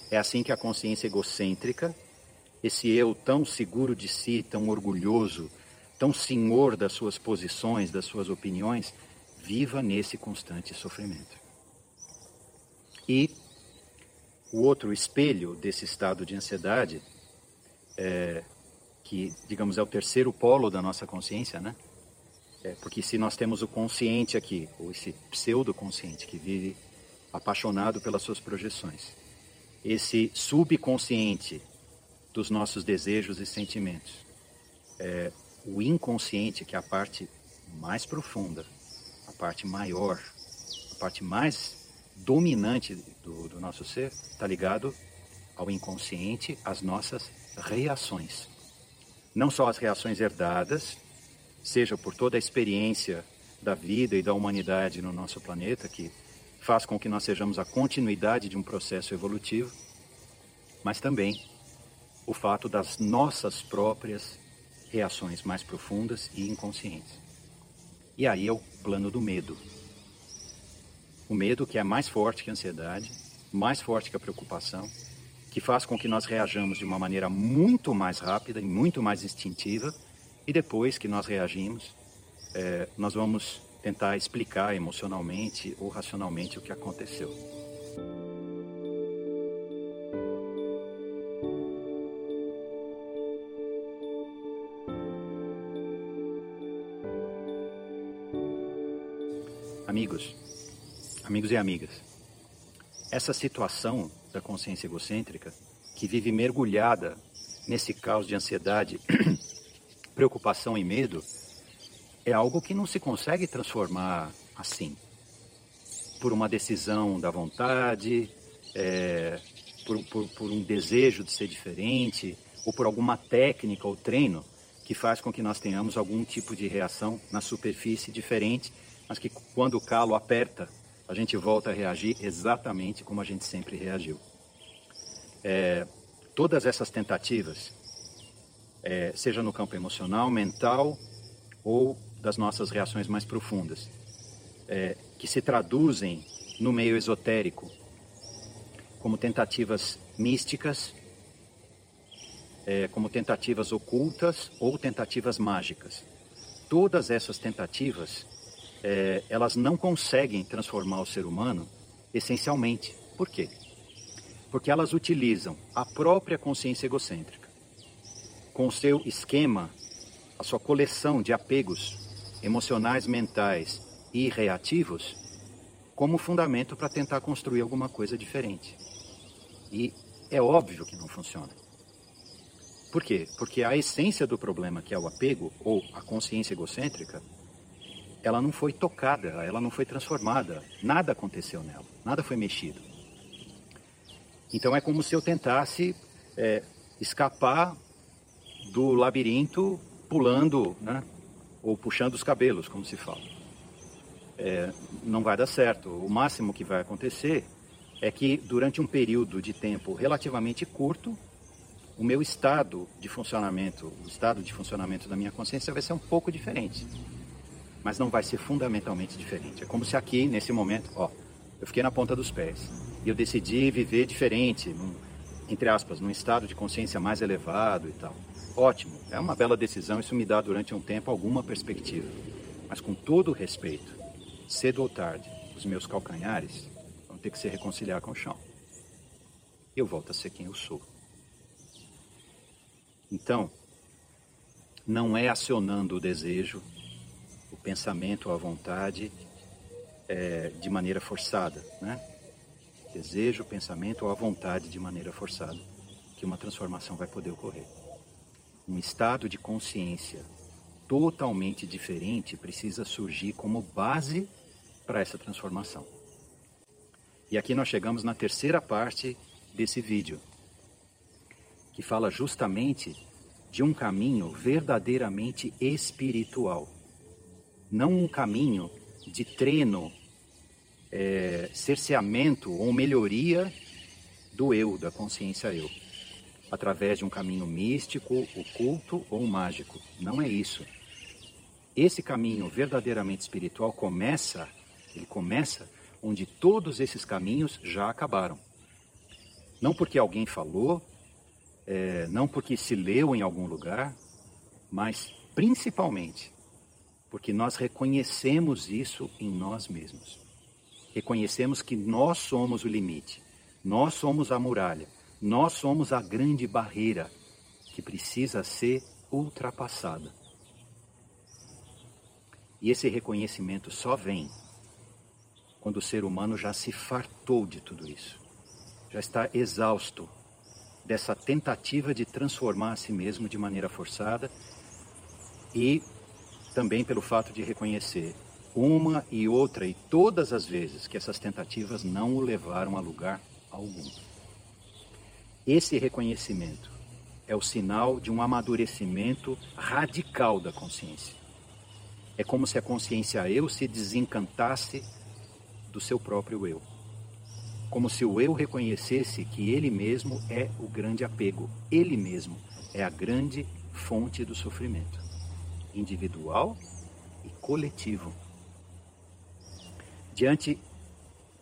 É 0.09 0.17
assim 0.17 0.43
que 0.43 0.51
a 0.51 0.57
consciência 0.57 1.07
egocêntrica 1.07 1.93
esse 2.63 2.89
eu 2.89 3.13
tão 3.13 3.45
seguro 3.45 3.95
de 3.95 4.07
si, 4.07 4.43
tão 4.43 4.67
orgulhoso, 4.69 5.49
tão 5.99 6.13
senhor 6.13 6.75
das 6.75 6.93
suas 6.93 7.17
posições, 7.17 7.91
das 7.91 8.05
suas 8.05 8.29
opiniões, 8.29 8.93
viva 9.37 9.81
nesse 9.81 10.17
constante 10.17 10.73
sofrimento. 10.73 11.37
E 13.07 13.29
o 14.51 14.61
outro 14.61 14.91
espelho 14.91 15.55
desse 15.55 15.85
estado 15.85 16.25
de 16.25 16.35
ansiedade, 16.35 17.01
é, 17.95 18.43
que, 19.07 19.33
digamos, 19.47 19.77
é 19.77 19.81
o 19.81 19.85
terceiro 19.85 20.33
polo 20.33 20.69
da 20.69 20.81
nossa 20.81 21.07
consciência, 21.07 21.61
né? 21.61 21.73
É, 22.61 22.75
porque 22.81 23.01
se 23.01 23.17
nós 23.17 23.37
temos 23.37 23.61
o 23.61 23.67
consciente 23.67 24.35
aqui, 24.35 24.67
ou 24.77 24.91
esse 24.91 25.13
pseudo-consciente 25.31 26.27
que 26.27 26.37
vive 26.37 26.75
apaixonado 27.31 28.01
pelas 28.01 28.21
suas 28.21 28.41
projeções, 28.41 29.13
esse 29.85 30.29
subconsciente 30.33 31.61
dos 32.33 32.49
nossos 32.49 32.83
desejos 32.83 33.39
e 33.39 33.45
sentimentos. 33.45 34.13
É, 34.99 35.31
o 35.65 35.81
inconsciente, 35.81 36.65
que 36.65 36.75
é 36.75 36.79
a 36.79 36.83
parte 36.83 37.29
mais 37.79 38.05
profunda, 38.05 38.65
a 39.25 39.31
parte 39.31 39.65
maior, 39.65 40.21
a 40.91 40.95
parte 40.95 41.23
mais 41.23 41.87
dominante 42.13 42.95
do, 43.23 43.47
do 43.47 43.59
nosso 43.61 43.85
ser, 43.85 44.07
está 44.07 44.45
ligado 44.45 44.93
ao 45.55 45.71
inconsciente, 45.71 46.57
às 46.65 46.81
nossas 46.81 47.31
reações. 47.55 48.56
Não 49.37 49.51
só 49.51 49.67
as 49.67 49.77
reações 49.77 50.19
herdadas, 50.19 50.97
seja 51.63 51.95
por 51.95 52.15
toda 52.15 52.35
a 52.35 52.39
experiência 52.39 53.23
da 53.61 53.75
vida 53.75 54.15
e 54.15 54.23
da 54.23 54.33
humanidade 54.33 54.99
no 54.99 55.13
nosso 55.13 55.39
planeta, 55.39 55.87
que 55.87 56.11
faz 56.59 56.87
com 56.87 56.97
que 56.97 57.07
nós 57.07 57.23
sejamos 57.23 57.59
a 57.59 57.63
continuidade 57.63 58.49
de 58.49 58.57
um 58.57 58.63
processo 58.63 59.13
evolutivo, 59.13 59.71
mas 60.83 60.99
também 60.99 61.39
o 62.25 62.33
fato 62.33 62.67
das 62.67 62.97
nossas 62.97 63.61
próprias 63.61 64.39
reações 64.89 65.43
mais 65.43 65.61
profundas 65.61 66.31
e 66.33 66.49
inconscientes. 66.49 67.13
E 68.17 68.25
aí 68.25 68.47
é 68.47 68.51
o 68.51 68.57
plano 68.81 69.11
do 69.11 69.21
medo. 69.21 69.55
O 71.29 71.35
medo 71.35 71.67
que 71.67 71.77
é 71.77 71.83
mais 71.83 72.09
forte 72.09 72.43
que 72.43 72.49
a 72.49 72.53
ansiedade, 72.53 73.11
mais 73.53 73.81
forte 73.81 74.09
que 74.09 74.17
a 74.17 74.19
preocupação, 74.19 74.89
que 75.51 75.59
faz 75.59 75.85
com 75.85 75.97
que 75.97 76.07
nós 76.07 76.25
reajamos 76.25 76.77
de 76.77 76.85
uma 76.85 76.99
maneira 76.99 77.29
muito 77.29 77.93
mais 77.93 78.19
rápida 78.19 78.59
e 78.59 78.65
muito 78.65 79.01
mais 79.01 79.23
instintiva, 79.23 79.93
e 80.45 80.53
depois 80.53 80.97
que 80.97 81.07
nós 81.07 81.25
reagimos, 81.25 81.95
é, 82.53 82.87
nós 82.97 83.13
vamos 83.13 83.61
tentar 83.81 84.17
explicar 84.17 84.75
emocionalmente 84.75 85.75
ou 85.79 85.89
racionalmente 85.89 86.57
o 86.57 86.61
que 86.61 86.71
aconteceu. 86.71 87.33
Amigos, 99.87 100.35
amigos 101.23 101.49
e 101.49 101.57
amigas, 101.57 101.89
essa 103.11 103.33
situação 103.33 104.11
da 104.31 104.41
consciência 104.41 104.87
egocêntrica, 104.87 105.53
que 105.95 106.07
vive 106.07 106.31
mergulhada 106.31 107.17
nesse 107.67 107.93
caos 107.93 108.27
de 108.27 108.35
ansiedade, 108.35 108.99
preocupação 110.15 110.77
e 110.77 110.83
medo, 110.83 111.23
é 112.25 112.33
algo 112.33 112.61
que 112.61 112.73
não 112.73 112.85
se 112.85 112.99
consegue 112.99 113.47
transformar 113.47 114.31
assim, 114.55 114.95
por 116.19 116.33
uma 116.33 116.49
decisão 116.49 117.19
da 117.19 117.29
vontade, 117.29 118.29
é, 118.75 119.39
por, 119.85 120.03
por, 120.05 120.27
por 120.29 120.51
um 120.51 120.61
desejo 120.61 121.23
de 121.23 121.31
ser 121.31 121.47
diferente, 121.47 122.37
ou 122.65 122.73
por 122.73 122.85
alguma 122.85 123.15
técnica 123.17 123.87
ou 123.87 123.95
treino 123.95 124.43
que 124.83 124.93
faz 124.93 125.21
com 125.21 125.31
que 125.31 125.41
nós 125.41 125.59
tenhamos 125.59 125.97
algum 125.97 126.23
tipo 126.23 126.55
de 126.55 126.67
reação 126.67 127.19
na 127.31 127.41
superfície 127.41 128.11
diferente 128.11 128.71
mas 129.07 129.19
que 129.19 129.29
quando 129.53 129.75
o 129.75 129.81
calo 129.81 130.15
aperta, 130.15 130.67
a 131.07 131.13
gente 131.13 131.37
volta 131.37 131.69
a 131.69 131.73
reagir 131.73 132.17
exatamente 132.21 133.03
como 133.03 133.21
a 133.21 133.23
gente 133.23 133.45
sempre 133.45 133.77
reagiu. 133.77 134.19
É, 135.43 135.87
todas 136.35 136.65
essas 136.65 136.89
tentativas, 136.89 137.71
é, 138.83 139.13
seja 139.15 139.41
no 139.41 139.53
campo 139.53 139.75
emocional, 139.75 140.29
mental 140.29 140.97
ou 141.63 141.97
das 142.21 142.37
nossas 142.37 142.69
reações 142.69 143.07
mais 143.07 143.23
profundas, 143.23 143.89
é, 144.67 144.97
que 145.17 145.27
se 145.27 145.41
traduzem 145.41 146.25
no 146.59 146.73
meio 146.73 146.97
esotérico 146.97 147.71
como 148.99 149.17
tentativas 149.17 149.97
místicas, 150.17 150.93
é, 152.65 152.89
como 152.89 153.07
tentativas 153.07 153.71
ocultas 153.71 154.51
ou 154.59 154.77
tentativas 154.77 155.39
mágicas. 155.39 156.03
Todas 156.67 157.09
essas 157.09 157.37
tentativas 157.37 158.25
é, 158.83 159.23
elas 159.29 159.55
não 159.55 159.75
conseguem 159.77 160.43
transformar 160.43 161.01
o 161.01 161.05
ser 161.05 161.25
humano 161.25 161.67
essencialmente. 162.13 162.95
Por 163.17 163.27
quê? 163.29 163.49
Porque 164.51 164.71
elas 164.71 164.93
utilizam 164.93 165.57
a 165.75 165.85
própria 165.85 166.37
consciência 166.37 166.85
egocêntrica, 166.85 167.47
com 168.53 168.67
o 168.67 168.71
seu 168.71 169.01
esquema, 169.05 169.69
a 170.39 170.43
sua 170.43 170.59
coleção 170.59 171.21
de 171.21 171.33
apegos 171.33 171.97
emocionais, 172.41 173.07
mentais 173.07 173.81
e 174.13 174.29
reativos, 174.29 175.15
como 175.95 176.17
fundamento 176.17 176.75
para 176.75 176.89
tentar 176.89 177.19
construir 177.21 177.61
alguma 177.61 177.89
coisa 177.89 178.17
diferente. 178.17 178.75
E 179.71 179.93
é 180.29 180.41
óbvio 180.41 180.85
que 180.85 180.95
não 180.95 181.07
funciona. 181.07 181.49
Por 182.91 183.03
quê? 183.03 183.27
Porque 183.37 183.63
a 183.63 183.75
essência 183.75 184.25
do 184.25 184.37
problema, 184.37 184.81
que 184.81 184.93
é 184.93 184.99
o 184.99 185.07
apego 185.07 185.51
ou 185.59 185.83
a 185.93 186.01
consciência 186.01 186.53
egocêntrica, 186.53 187.21
ela 188.23 188.41
não 188.41 188.51
foi 188.51 188.73
tocada, 188.73 189.29
ela 189.43 189.61
não 189.61 189.69
foi 189.69 189.85
transformada, 189.85 190.63
nada 190.83 191.11
aconteceu 191.11 191.63
nela, 191.63 191.85
nada 192.03 192.23
foi 192.23 192.35
mexido. 192.35 192.81
Então 194.53 194.75
é 194.75 194.81
como 194.81 195.03
se 195.03 195.15
eu 195.15 195.21
tentasse 195.21 195.95
é, 196.35 196.63
escapar 196.99 197.75
do 198.71 198.93
labirinto 198.93 199.79
pulando, 200.09 200.75
né? 200.81 201.03
ou 201.61 201.77
puxando 201.77 202.13
os 202.13 202.23
cabelos, 202.23 202.67
como 202.67 202.85
se 202.85 202.95
fala. 202.95 203.21
é, 204.37 204.71
não 205.03 205.21
vai 205.23 205.35
dar 205.35 205.47
certo. 205.47 205.89
O 205.89 206.09
máximo 206.09 206.53
que 206.53 206.63
vai 206.63 206.81
acontecer 206.81 207.43
é 208.01 208.11
que 208.11 208.37
durante 208.37 208.79
um 208.79 208.87
período 208.87 209.41
de 209.41 209.53
tempo 209.53 209.93
relativamente 209.93 210.65
curto, 210.65 211.17
o 211.97 212.03
meu 212.03 212.21
estado 212.21 212.87
de 212.99 213.09
funcionamento, 213.09 213.91
o 214.03 214.07
estado 214.07 214.43
de 214.43 214.53
funcionamento 214.53 215.09
da 215.09 215.15
minha 215.15 215.31
consciência 215.31 215.73
vai 215.73 215.81
ser 215.81 215.93
um 215.93 215.97
pouco 215.97 216.31
diferente. 216.31 216.85
Mas 217.87 217.97
não 217.97 218.09
vai 218.09 218.21
ser 218.21 218.35
fundamentalmente 218.35 219.17
diferente. 219.17 219.63
É 219.63 219.65
como 219.65 219.85
se 219.85 219.95
aqui, 219.95 220.27
nesse 220.27 220.51
momento, 220.51 220.91
ó, 220.93 221.09
eu 221.57 221.65
fiquei 221.65 221.81
na 221.81 221.89
ponta 221.89 222.13
dos 222.17 222.29
pés. 222.29 222.69
E 223.05 223.07
eu 223.07 223.15
decidi 223.15 223.71
viver 223.71 224.05
diferente, 224.05 224.67
num, 224.67 224.93
entre 225.47 225.69
aspas, 225.69 226.01
num 226.01 226.09
estado 226.09 226.45
de 226.45 226.53
consciência 226.53 226.99
mais 226.99 227.21
elevado 227.21 227.87
e 227.87 227.93
tal. 227.93 228.13
Ótimo, 228.57 228.99
é 229.09 229.17
uma 229.17 229.37
bela 229.37 229.55
decisão, 229.55 230.01
isso 230.01 230.13
me 230.13 230.25
dá 230.25 230.41
durante 230.41 230.75
um 230.75 230.81
tempo 230.81 231.09
alguma 231.09 231.41
perspectiva. 231.41 232.09
Mas 232.67 232.81
com 232.81 232.93
todo 232.93 233.29
o 233.29 233.33
respeito, 233.33 233.95
cedo 234.49 234.81
ou 234.81 234.89
tarde, 234.89 235.31
os 235.55 235.63
meus 235.63 235.87
calcanhares 235.87 236.69
vão 237.07 237.17
ter 237.17 237.29
que 237.29 237.39
se 237.39 237.47
reconciliar 237.47 238.01
com 238.01 238.11
o 238.11 238.15
chão. 238.15 238.35
Eu 239.73 239.85
volto 239.85 240.11
a 240.11 240.13
ser 240.13 240.29
quem 240.29 240.47
eu 240.47 240.53
sou. 240.53 240.81
Então, 243.09 243.49
não 244.85 245.15
é 245.15 245.29
acionando 245.29 245.95
o 245.95 246.01
desejo, 246.01 246.61
pensamento, 247.67 248.31
a 248.31 248.37
vontade 248.37 249.11
é, 250.07 250.51
de 250.61 250.69
maneira 250.69 251.01
forçada, 251.01 251.61
né? 251.81 251.99
Desejo, 252.93 253.43
pensamento 253.43 254.05
ou 254.05 254.11
a 254.11 254.13
vontade 254.13 254.69
de 254.69 254.79
maneira 254.79 255.11
forçada 255.11 255.59
que 256.15 256.25
uma 256.25 256.37
transformação 256.37 256.95
vai 256.95 257.07
poder 257.07 257.31
ocorrer. 257.31 257.65
Um 258.65 258.77
estado 258.77 259.27
de 259.27 259.37
consciência 259.37 260.23
totalmente 260.87 261.67
diferente 261.67 262.37
precisa 262.37 262.85
surgir 262.85 263.33
como 263.33 263.61
base 263.61 264.29
para 264.85 265.01
essa 265.01 265.17
transformação. 265.17 265.85
E 267.29 267.37
aqui 267.37 267.53
nós 267.53 267.67
chegamos 267.67 268.01
na 268.01 268.15
terceira 268.15 268.61
parte 268.61 269.17
desse 269.53 269.81
vídeo, 269.81 270.21
que 271.73 271.81
fala 271.81 272.09
justamente 272.09 272.95
de 273.51 273.61
um 273.61 273.73
caminho 273.73 274.29
verdadeiramente 274.31 275.53
espiritual. 275.59 276.76
Não 277.71 277.91
um 277.91 278.07
caminho 278.07 278.69
de 279.05 279.25
treino, 279.25 279.91
é, 280.91 281.49
cerceamento 281.53 282.51
ou 282.51 282.71
melhoria 282.71 283.51
do 284.33 284.53
eu, 284.53 284.77
da 284.77 284.91
consciência 284.91 285.53
eu, 285.53 285.69
através 286.51 286.99
de 286.99 287.05
um 287.05 287.09
caminho 287.09 287.45
místico, 287.45 288.27
oculto 288.35 289.05
ou 289.09 289.25
mágico. 289.25 289.79
Não 289.99 290.21
é 290.21 290.27
isso. 290.27 290.65
Esse 291.75 292.01
caminho 292.01 292.49
verdadeiramente 292.49 293.21
espiritual 293.21 293.71
começa 293.71 294.47
ele 294.97 295.05
começa 295.05 295.69
onde 296.01 296.25
todos 296.25 296.79
esses 296.79 297.05
caminhos 297.05 297.59
já 297.63 297.89
acabaram. 297.89 298.39
Não 299.61 299.73
porque 299.73 299.97
alguém 299.97 300.25
falou, 300.25 300.81
é, 301.65 302.07
não 302.07 302.27
porque 302.27 302.57
se 302.57 302.75
leu 302.75 303.15
em 303.15 303.21
algum 303.21 303.45
lugar, 303.45 303.95
mas 304.71 305.13
principalmente 305.35 306.31
porque 307.09 307.31
nós 307.31 307.55
reconhecemos 307.55 308.69
isso 308.69 309.09
em 309.19 309.29
nós 309.29 309.67
mesmos. 309.67 310.19
Reconhecemos 310.93 311.61
que 311.61 311.75
nós 311.75 312.17
somos 312.17 312.63
o 312.63 312.67
limite, 312.67 313.21
nós 313.63 313.93
somos 313.93 314.31
a 314.31 314.39
muralha, 314.39 314.87
nós 315.21 315.53
somos 315.53 315.93
a 315.93 316.01
grande 316.01 316.47
barreira 316.47 317.11
que 317.73 317.81
precisa 317.81 318.43
ser 318.43 318.83
ultrapassada. 319.11 320.11
E 322.61 322.71
esse 322.71 322.89
reconhecimento 322.89 323.69
só 323.69 323.95
vem 323.95 324.29
quando 325.59 325.77
o 325.77 325.81
ser 325.81 326.03
humano 326.03 326.37
já 326.37 326.53
se 326.53 326.71
fartou 326.71 327.45
de 327.45 327.61
tudo 327.61 327.87
isso, 327.87 328.19
já 328.89 328.99
está 328.99 329.29
exausto 329.33 330.09
dessa 330.85 331.15
tentativa 331.15 331.93
de 331.93 332.05
transformar 332.05 332.71
a 332.71 332.75
si 332.77 332.93
mesmo 332.93 333.27
de 333.27 333.37
maneira 333.37 333.67
forçada 333.67 334.31
e 335.53 335.83
também 336.57 336.83
pelo 336.83 337.01
fato 337.01 337.31
de 337.31 337.43
reconhecer 337.43 338.15
uma 338.55 339.05
e 339.11 339.27
outra 339.27 339.67
e 339.67 339.75
todas 339.75 340.33
as 340.33 340.43
vezes 340.43 340.87
que 340.87 340.97
essas 340.97 341.19
tentativas 341.19 341.83
não 341.83 342.15
o 342.15 342.19
levaram 342.19 342.75
a 342.75 342.79
lugar 342.79 343.21
algum. 343.51 343.87
Esse 345.45 345.77
reconhecimento 345.77 346.71
é 347.27 347.35
o 347.35 347.43
sinal 347.43 347.99
de 347.99 348.09
um 348.09 348.23
amadurecimento 348.23 349.37
radical 349.55 350.39
da 350.39 350.51
consciência. 350.51 351.13
É 352.17 352.23
como 352.23 352.47
se 352.47 352.57
a 352.57 352.61
consciência 352.63 353.29
eu 353.29 353.47
se 353.47 353.67
desencantasse 353.67 354.83
do 355.71 355.79
seu 355.79 355.99
próprio 355.99 356.47
eu. 356.47 356.59
Como 357.69 357.87
se 357.87 358.03
o 358.03 358.19
eu 358.19 358.33
reconhecesse 358.33 359.23
que 359.25 359.51
ele 359.51 359.69
mesmo 359.69 360.19
é 360.27 360.49
o 360.59 360.67
grande 360.67 361.03
apego, 361.03 361.47
ele 361.69 361.95
mesmo 361.95 362.35
é 362.73 362.83
a 362.83 362.89
grande 362.89 363.45
fonte 363.73 364.25
do 364.25 364.33
sofrimento, 364.33 365.06
individual 365.79 366.57
e 367.23 367.29
coletivo. 367.41 368.13
Diante 370.13 370.59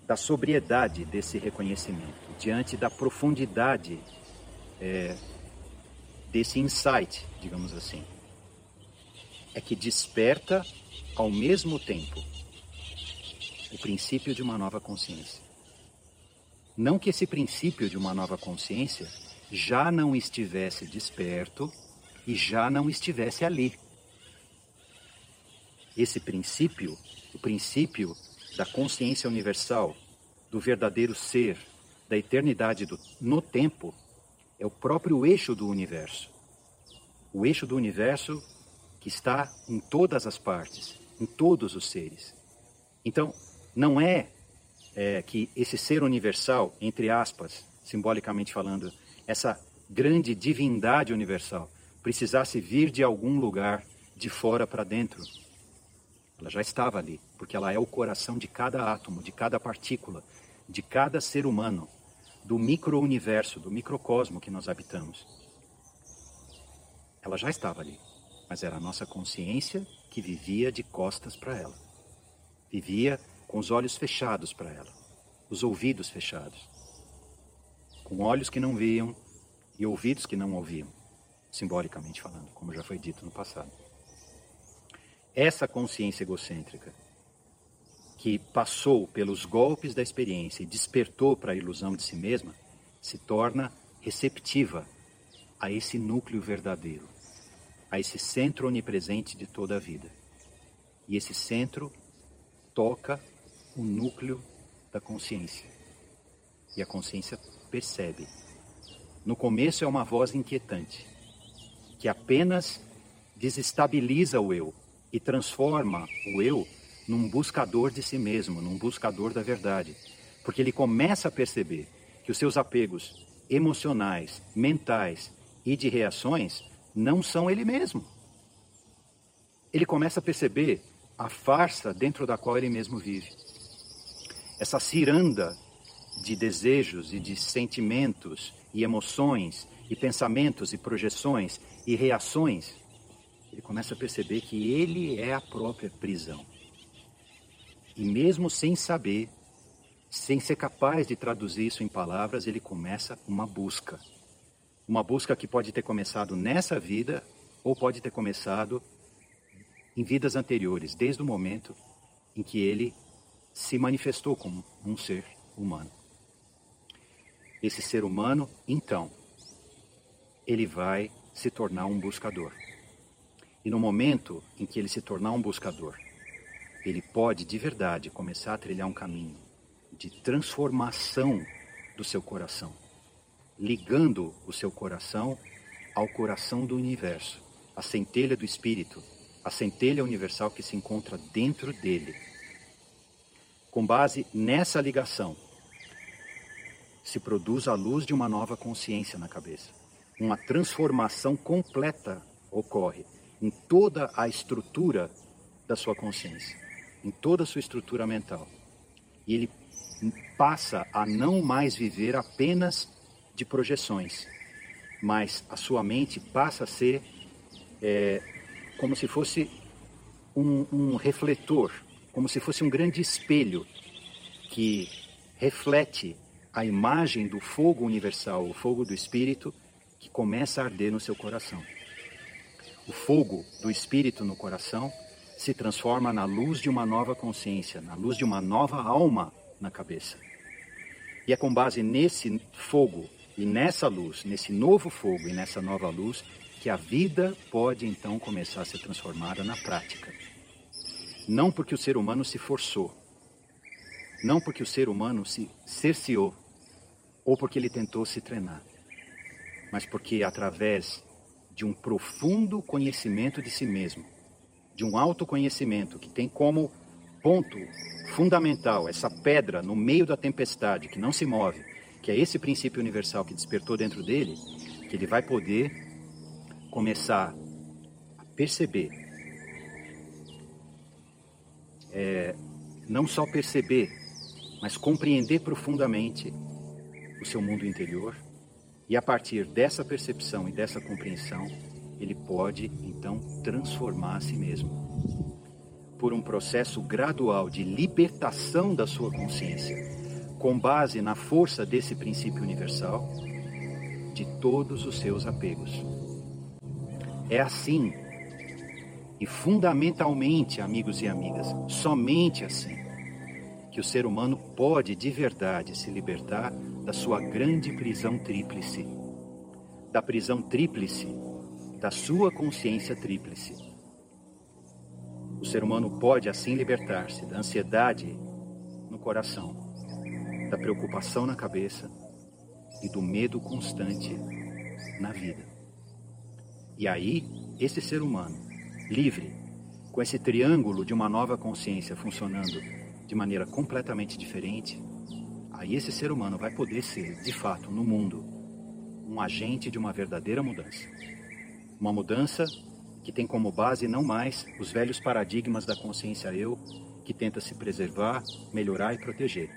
da 0.05 0.15
sobriedade 0.15 1.05
desse 1.05 1.37
reconhecimento, 1.37 2.13
diante 2.39 2.77
da 2.77 2.89
profundidade 2.89 3.99
é, 4.79 5.17
desse 6.31 6.59
insight, 6.59 7.25
digamos 7.41 7.73
assim, 7.73 8.03
é 9.53 9.61
que 9.61 9.75
desperta 9.75 10.65
ao 11.15 11.31
mesmo 11.31 11.79
tempo 11.79 12.21
o 13.71 13.77
princípio 13.77 14.35
de 14.35 14.41
uma 14.41 14.57
nova 14.57 14.79
consciência. 14.79 15.41
Não 16.77 16.99
que 16.99 17.09
esse 17.09 17.25
princípio 17.25 17.89
de 17.89 17.97
uma 17.97 18.13
nova 18.13 18.37
consciência 18.37 19.07
já 19.49 19.89
não 19.91 20.15
estivesse 20.15 20.85
desperto 20.85 21.71
e 22.27 22.35
já 22.35 22.69
não 22.69 22.89
estivesse 22.89 23.45
ali. 23.45 23.73
Esse 25.95 26.19
princípio, 26.19 26.97
o 27.33 27.39
princípio 27.39 28.15
da 28.57 28.65
consciência 28.65 29.29
universal, 29.29 29.95
do 30.51 30.59
verdadeiro 30.59 31.15
ser, 31.15 31.57
da 32.07 32.17
eternidade 32.17 32.85
do, 32.85 32.99
no 33.19 33.41
tempo, 33.41 33.93
é 34.59 34.65
o 34.65 34.69
próprio 34.69 35.25
eixo 35.25 35.55
do 35.55 35.67
universo. 35.67 36.29
O 37.33 37.45
eixo 37.45 37.65
do 37.65 37.75
universo 37.75 38.41
que 38.99 39.09
está 39.09 39.53
em 39.67 39.79
todas 39.79 40.25
as 40.25 40.37
partes, 40.37 40.99
em 41.19 41.25
todos 41.25 41.75
os 41.75 41.89
seres. 41.89 42.33
Então, 43.03 43.33
não 43.75 43.99
é, 43.99 44.29
é 44.95 45.21
que 45.21 45.49
esse 45.55 45.77
ser 45.77 46.03
universal, 46.03 46.75
entre 46.79 47.09
aspas, 47.09 47.65
simbolicamente 47.83 48.53
falando, 48.53 48.91
essa 49.27 49.59
grande 49.89 50.33
divindade 50.33 51.13
universal, 51.13 51.71
precisasse 52.01 52.59
vir 52.59 52.89
de 52.89 53.03
algum 53.03 53.39
lugar 53.39 53.83
de 54.15 54.29
fora 54.29 54.65
para 54.65 54.83
dentro. 54.83 55.21
Ela 56.39 56.49
já 56.49 56.61
estava 56.61 56.97
ali, 56.97 57.19
porque 57.37 57.55
ela 57.55 57.71
é 57.71 57.79
o 57.79 57.85
coração 57.85 58.37
de 58.37 58.47
cada 58.47 58.91
átomo, 58.91 59.23
de 59.23 59.31
cada 59.31 59.59
partícula, 59.59 60.23
de 60.67 60.81
cada 60.81 61.21
ser 61.21 61.45
humano, 61.45 61.87
do 62.43 62.59
micro-universo, 62.59 63.59
do 63.59 63.71
microcosmo 63.71 64.39
que 64.39 64.51
nós 64.51 64.67
habitamos. 64.67 65.25
Ela 67.21 67.37
já 67.37 67.49
estava 67.49 67.81
ali, 67.81 67.99
mas 68.49 68.63
era 68.63 68.77
a 68.77 68.79
nossa 68.79 69.05
consciência 69.05 69.85
que 70.09 70.21
vivia 70.21 70.71
de 70.71 70.83
costas 70.83 71.35
para 71.35 71.57
ela. 71.57 71.75
Vivia 72.71 73.19
com 73.47 73.57
os 73.57 73.71
olhos 73.71 73.95
fechados 73.95 74.53
para 74.53 74.71
ela, 74.71 74.91
os 75.49 75.63
ouvidos 75.63 76.09
fechados, 76.09 76.69
com 78.03 78.21
olhos 78.21 78.49
que 78.49 78.59
não 78.59 78.75
viam 78.75 79.15
e 79.79 79.85
ouvidos 79.85 80.25
que 80.25 80.35
não 80.35 80.53
ouviam, 80.53 80.87
simbolicamente 81.51 82.21
falando, 82.21 82.51
como 82.53 82.73
já 82.73 82.83
foi 82.83 82.99
dito 82.99 83.25
no 83.25 83.31
passado. 83.31 83.84
Essa 85.35 85.67
consciência 85.67 86.23
egocêntrica, 86.23 86.93
que 88.17 88.39
passou 88.39 89.05
pelos 89.05 89.43
golpes 89.43 89.93
da 89.93 90.01
experiência 90.01 90.63
e 90.63 90.65
despertou 90.65 91.35
para 91.35 91.51
a 91.51 91.55
ilusão 91.55 91.93
de 91.93 92.03
si 92.03 92.15
mesma, 92.15 92.55
se 93.01 93.17
torna 93.17 93.69
receptiva 93.99 94.87
a 95.59 95.69
esse 95.69 95.99
núcleo 95.99 96.41
verdadeiro, 96.41 97.09
a 97.91 97.99
esse 97.99 98.17
centro 98.17 98.69
onipresente 98.69 99.35
de 99.35 99.45
toda 99.45 99.75
a 99.75 99.79
vida. 99.79 100.09
E 101.05 101.17
esse 101.17 101.33
centro 101.33 101.91
toca 102.73 103.19
o 103.75 103.83
núcleo 103.83 104.41
da 104.89 105.01
consciência. 105.01 105.69
E 106.77 106.81
a 106.81 106.85
consciência 106.85 107.37
percebe. 107.69 108.25
No 109.25 109.35
começo 109.35 109.83
é 109.83 109.87
uma 109.87 110.05
voz 110.05 110.33
inquietante, 110.33 111.05
que 111.99 112.07
apenas 112.07 112.79
desestabiliza 113.35 114.39
o 114.39 114.53
eu 114.53 114.73
e 115.15 115.19
transforma 115.19 116.09
o 116.35 116.41
eu 116.41 116.67
num 117.07 117.29
buscador 117.29 117.89
de 117.89 118.03
si 118.03 118.17
mesmo, 118.17 118.61
num 118.61 118.77
buscador 118.77 119.31
da 119.31 119.41
verdade. 119.41 119.95
Porque 120.43 120.61
ele 120.61 120.73
começa 120.73 121.29
a 121.29 121.31
perceber 121.31 121.87
que 122.25 122.33
os 122.33 122.37
seus 122.37 122.57
apegos 122.57 123.25
emocionais, 123.49 124.41
mentais 124.53 125.31
e 125.65 125.77
de 125.77 125.87
reações 125.87 126.65
não 126.93 127.23
são 127.23 127.49
ele 127.49 127.63
mesmo. 127.63 128.03
Ele 129.71 129.85
começa 129.85 130.19
a 130.19 130.23
perceber 130.23 130.83
a 131.17 131.29
farsa 131.29 131.93
dentro 131.93 132.27
da 132.27 132.37
qual 132.37 132.57
ele 132.57 132.69
mesmo 132.69 132.97
vive. 132.97 133.29
Essa 134.59 134.81
ciranda 134.81 135.57
de 136.25 136.35
desejos 136.35 137.13
e 137.13 137.21
de 137.21 137.37
sentimentos 137.37 138.53
e 138.73 138.83
emoções 138.83 139.65
e 139.89 139.95
pensamentos 139.95 140.73
e 140.73 140.77
projeções 140.77 141.57
e 141.87 141.95
reações, 141.95 142.75
ele 143.55 143.61
começa 143.61 143.93
a 143.93 143.97
perceber 143.97 144.41
que 144.41 144.73
ele 144.73 145.17
é 145.17 145.33
a 145.33 145.39
própria 145.39 145.89
prisão. 145.89 146.45
E 147.95 148.03
mesmo 148.03 148.49
sem 148.49 148.75
saber, 148.75 149.29
sem 150.09 150.41
ser 150.41 150.57
capaz 150.57 151.07
de 151.07 151.15
traduzir 151.15 151.67
isso 151.67 151.81
em 151.81 151.87
palavras, 151.87 152.47
ele 152.47 152.59
começa 152.59 153.17
uma 153.25 153.47
busca. 153.47 153.97
Uma 154.85 155.01
busca 155.01 155.37
que 155.37 155.47
pode 155.47 155.71
ter 155.71 155.81
começado 155.83 156.35
nessa 156.35 156.77
vida 156.81 157.23
ou 157.63 157.73
pode 157.73 158.01
ter 158.01 158.11
começado 158.11 158.83
em 159.95 160.03
vidas 160.03 160.35
anteriores, 160.35 160.93
desde 160.93 161.21
o 161.21 161.25
momento 161.25 161.73
em 162.35 162.43
que 162.43 162.59
ele 162.59 162.93
se 163.53 163.79
manifestou 163.79 164.35
como 164.35 164.65
um 164.85 164.97
ser 164.97 165.23
humano. 165.55 165.91
Esse 167.63 167.81
ser 167.81 168.03
humano, 168.03 168.49
então, 168.67 169.09
ele 170.45 170.65
vai 170.65 171.09
se 171.33 171.49
tornar 171.49 171.85
um 171.85 171.97
buscador. 171.97 172.51
E 173.65 173.69
no 173.71 173.79
momento 173.79 174.43
em 174.59 174.65
que 174.67 174.77
ele 174.77 174.87
se 174.87 175.01
tornar 175.01 175.31
um 175.31 175.41
buscador, 175.41 175.97
ele 176.85 177.01
pode 177.01 177.43
de 177.43 177.57
verdade 177.57 178.11
começar 178.11 178.53
a 178.53 178.57
trilhar 178.59 178.87
um 178.87 178.93
caminho 178.93 179.35
de 179.91 180.11
transformação 180.21 181.43
do 181.97 182.03
seu 182.03 182.21
coração, 182.21 182.71
ligando 183.57 184.35
o 184.45 184.53
seu 184.53 184.69
coração 184.69 185.35
ao 185.95 186.07
coração 186.07 186.63
do 186.63 186.75
universo, 186.75 187.41
a 187.75 187.81
centelha 187.81 188.37
do 188.37 188.45
espírito, 188.45 189.01
a 189.43 189.49
centelha 189.49 190.03
universal 190.03 190.51
que 190.51 190.61
se 190.61 190.75
encontra 190.75 191.17
dentro 191.33 191.73
dele. 191.73 192.15
Com 193.71 193.83
base 193.83 194.27
nessa 194.31 194.79
ligação, 194.79 195.35
se 197.03 197.19
produz 197.19 197.67
a 197.67 197.73
luz 197.73 198.05
de 198.05 198.13
uma 198.13 198.29
nova 198.29 198.55
consciência 198.55 199.17
na 199.17 199.27
cabeça. 199.27 199.71
Uma 200.19 200.37
transformação 200.37 201.35
completa 201.35 202.21
ocorre 202.51 203.05
em 203.41 203.49
toda 203.49 204.11
a 204.15 204.27
estrutura 204.27 205.09
da 205.67 205.75
sua 205.75 205.95
consciência, 205.95 206.57
em 207.03 207.11
toda 207.11 207.43
a 207.43 207.45
sua 207.45 207.59
estrutura 207.59 208.05
mental. 208.05 208.47
E 209.27 209.33
ele 209.35 209.49
passa 210.37 210.85
a 210.93 211.05
não 211.05 211.41
mais 211.41 211.75
viver 211.75 212.15
apenas 212.15 212.89
de 213.33 213.45
projeções, 213.45 214.27
mas 215.01 215.43
a 215.49 215.57
sua 215.57 215.83
mente 215.83 216.19
passa 216.19 216.63
a 216.63 216.67
ser 216.67 217.01
é, 217.81 218.21
como 218.77 218.95
se 218.95 219.07
fosse 219.07 219.49
um, 220.35 220.65
um 220.71 220.95
refletor, 220.95 221.71
como 222.11 222.27
se 222.27 222.39
fosse 222.39 222.63
um 222.63 222.69
grande 222.69 223.01
espelho 223.01 223.65
que 224.49 224.89
reflete 225.35 226.15
a 226.53 226.63
imagem 226.63 227.27
do 227.27 227.39
fogo 227.39 227.85
universal, 227.85 228.47
o 228.47 228.53
fogo 228.53 228.85
do 228.85 228.93
Espírito, 228.93 229.53
que 229.99 230.09
começa 230.09 230.61
a 230.61 230.65
arder 230.65 230.91
no 230.91 230.99
seu 230.99 231.15
coração. 231.15 231.61
O 232.87 232.91
fogo 232.91 233.43
do 233.61 233.71
Espírito 233.71 234.23
no 234.23 234.35
coração 234.35 234.91
se 235.37 235.53
transforma 235.53 236.13
na 236.13 236.25
luz 236.25 236.59
de 236.59 236.69
uma 236.69 236.85
nova 236.85 237.15
consciência, 237.15 237.81
na 237.81 237.95
luz 237.95 238.17
de 238.17 238.23
uma 238.23 238.39
nova 238.39 238.81
alma 238.81 239.33
na 239.59 239.71
cabeça. 239.71 240.17
E 241.27 241.33
é 241.33 241.37
com 241.37 241.53
base 241.53 241.81
nesse 241.81 242.39
fogo 242.53 243.09
e 243.37 243.45
nessa 243.45 243.87
luz, 243.87 244.23
nesse 244.23 244.53
novo 244.53 244.89
fogo 244.89 245.27
e 245.27 245.33
nessa 245.33 245.61
nova 245.61 245.89
luz, 245.89 246.23
que 246.61 246.69
a 246.69 246.75
vida 246.75 247.35
pode 247.51 247.85
então 247.85 248.17
começar 248.17 248.61
a 248.61 248.65
ser 248.65 248.79
transformada 248.79 249.43
na 249.43 249.55
prática. 249.57 250.13
Não 251.27 251.51
porque 251.51 251.75
o 251.75 251.77
ser 251.77 251.97
humano 251.97 252.23
se 252.23 252.37
forçou, 252.37 252.95
não 254.23 254.39
porque 254.39 254.63
o 254.63 254.65
ser 254.65 254.87
humano 254.89 255.25
se 255.25 255.49
cerceou, 255.65 256.33
ou 257.23 257.35
porque 257.35 257.57
ele 257.57 257.69
tentou 257.69 258.05
se 258.05 258.21
treinar, 258.21 258.63
mas 259.71 259.85
porque 259.85 260.23
através 260.23 261.03
de 261.55 261.65
um 261.65 261.73
profundo 261.73 262.61
conhecimento 262.61 263.41
de 263.41 263.49
si 263.49 263.65
mesmo, 263.65 264.05
de 264.75 264.83
um 264.83 264.97
autoconhecimento 264.97 265.97
que 265.97 266.09
tem 266.09 266.27
como 266.27 266.69
ponto 267.23 267.57
fundamental, 268.13 268.89
essa 268.89 269.09
pedra 269.09 269.61
no 269.61 269.75
meio 269.75 270.05
da 270.05 270.17
tempestade 270.17 270.89
que 270.89 270.99
não 270.99 271.13
se 271.13 271.25
move, 271.25 271.63
que 272.01 272.11
é 272.11 272.19
esse 272.19 272.37
princípio 272.37 272.81
universal 272.81 273.23
que 273.23 273.33
despertou 273.33 273.77
dentro 273.77 274.03
dele, 274.03 274.35
que 274.89 274.95
ele 274.95 275.07
vai 275.07 275.23
poder 275.23 275.71
começar 276.69 277.33
a 278.17 278.25
perceber, 278.35 278.89
é, 281.91 282.35
não 282.87 283.07
só 283.07 283.25
perceber, 283.25 283.89
mas 284.61 284.75
compreender 284.75 285.39
profundamente 285.39 286.33
o 287.21 287.25
seu 287.25 287.41
mundo 287.41 287.65
interior, 287.65 288.15
e 288.87 288.95
a 288.95 289.01
partir 289.01 289.45
dessa 289.45 289.83
percepção 289.83 290.47
e 290.47 290.51
dessa 290.51 290.79
compreensão, 290.79 291.47
ele 291.99 292.13
pode 292.13 292.71
então 292.83 293.19
transformar 293.43 294.17
a 294.17 294.21
si 294.21 294.35
mesmo 294.35 294.85
por 295.97 296.13
um 296.13 296.21
processo 296.21 296.81
gradual 296.81 297.49
de 297.49 297.63
libertação 297.63 298.75
da 298.75 298.85
sua 298.85 299.09
consciência, 299.11 299.75
com 300.37 300.59
base 300.59 301.01
na 301.01 301.15
força 301.15 301.65
desse 301.65 301.95
princípio 301.95 302.43
universal, 302.43 303.09
de 304.13 304.25
todos 304.39 304.85
os 304.85 304.99
seus 304.99 305.25
apegos. 305.25 305.71
É 307.29 307.39
assim, 307.39 307.93
e 309.19 309.25
fundamentalmente, 309.25 310.61
amigos 310.61 311.01
e 311.01 311.07
amigas, 311.07 311.47
somente 311.67 312.43
assim, 312.43 312.84
que 313.75 313.81
o 313.81 313.83
ser 313.83 314.05
humano 314.05 314.37
pode 314.55 314.95
de 314.95 315.11
verdade 315.11 315.77
se 315.77 315.91
libertar 315.91 316.49
da 316.85 316.93
sua 316.93 317.19
grande 317.19 317.75
prisão 317.75 318.17
tríplice, 318.17 318.87
da 319.91 320.01
prisão 320.01 320.41
tríplice 320.41 321.05
da 321.81 321.91
sua 321.91 322.31
consciência 322.31 322.95
tríplice 322.95 323.75
o 325.41 325.45
ser 325.45 325.63
humano 325.63 325.99
pode 325.99 326.29
assim 326.29 326.55
libertar-se 326.55 327.25
da 327.25 327.37
ansiedade 327.37 328.17
no 328.89 328.97
coração, 328.97 329.53
da 330.49 330.57
preocupação 330.57 331.25
na 331.27 331.35
cabeça 331.35 331.87
e 332.81 332.89
do 332.89 333.01
medo 333.01 333.39
constante 333.39 334.17
na 334.99 335.11
vida. 335.11 335.45
E 336.77 336.87
aí, 336.87 337.23
esse 337.59 337.79
ser 337.79 338.01
humano, 338.01 338.35
livre, 338.89 339.35
com 339.91 340.01
esse 340.01 340.17
triângulo 340.17 340.83
de 340.83 340.95
uma 340.95 341.07
nova 341.07 341.37
consciência 341.37 341.95
funcionando 341.95 342.59
de 343.05 343.15
maneira 343.15 343.45
completamente 343.45 344.17
diferente, 344.17 344.81
aí 345.51 345.75
esse 345.75 345.91
ser 345.91 346.11
humano 346.11 346.37
vai 346.37 346.51
poder 346.51 346.81
ser, 346.81 347.21
de 347.23 347.31
fato, 347.31 347.69
no 347.71 347.83
mundo, 347.83 348.23
um 349.07 349.21
agente 349.21 349.69
de 349.69 349.77
uma 349.77 349.93
verdadeira 349.93 350.41
mudança. 350.41 350.87
Uma 351.79 351.93
mudança 351.93 352.45
que 353.03 353.11
tem 353.11 353.27
como 353.27 353.51
base 353.51 353.87
não 353.87 354.03
mais 354.03 354.45
os 354.59 354.71
velhos 354.71 354.99
paradigmas 354.99 355.65
da 355.65 355.75
consciência 355.75 356.33
eu, 356.33 356.57
que 357.03 357.13
tenta 357.13 357.39
se 357.39 357.53
preservar, 357.53 358.23
melhorar 358.51 358.95
e 358.95 358.97
proteger, 358.97 359.49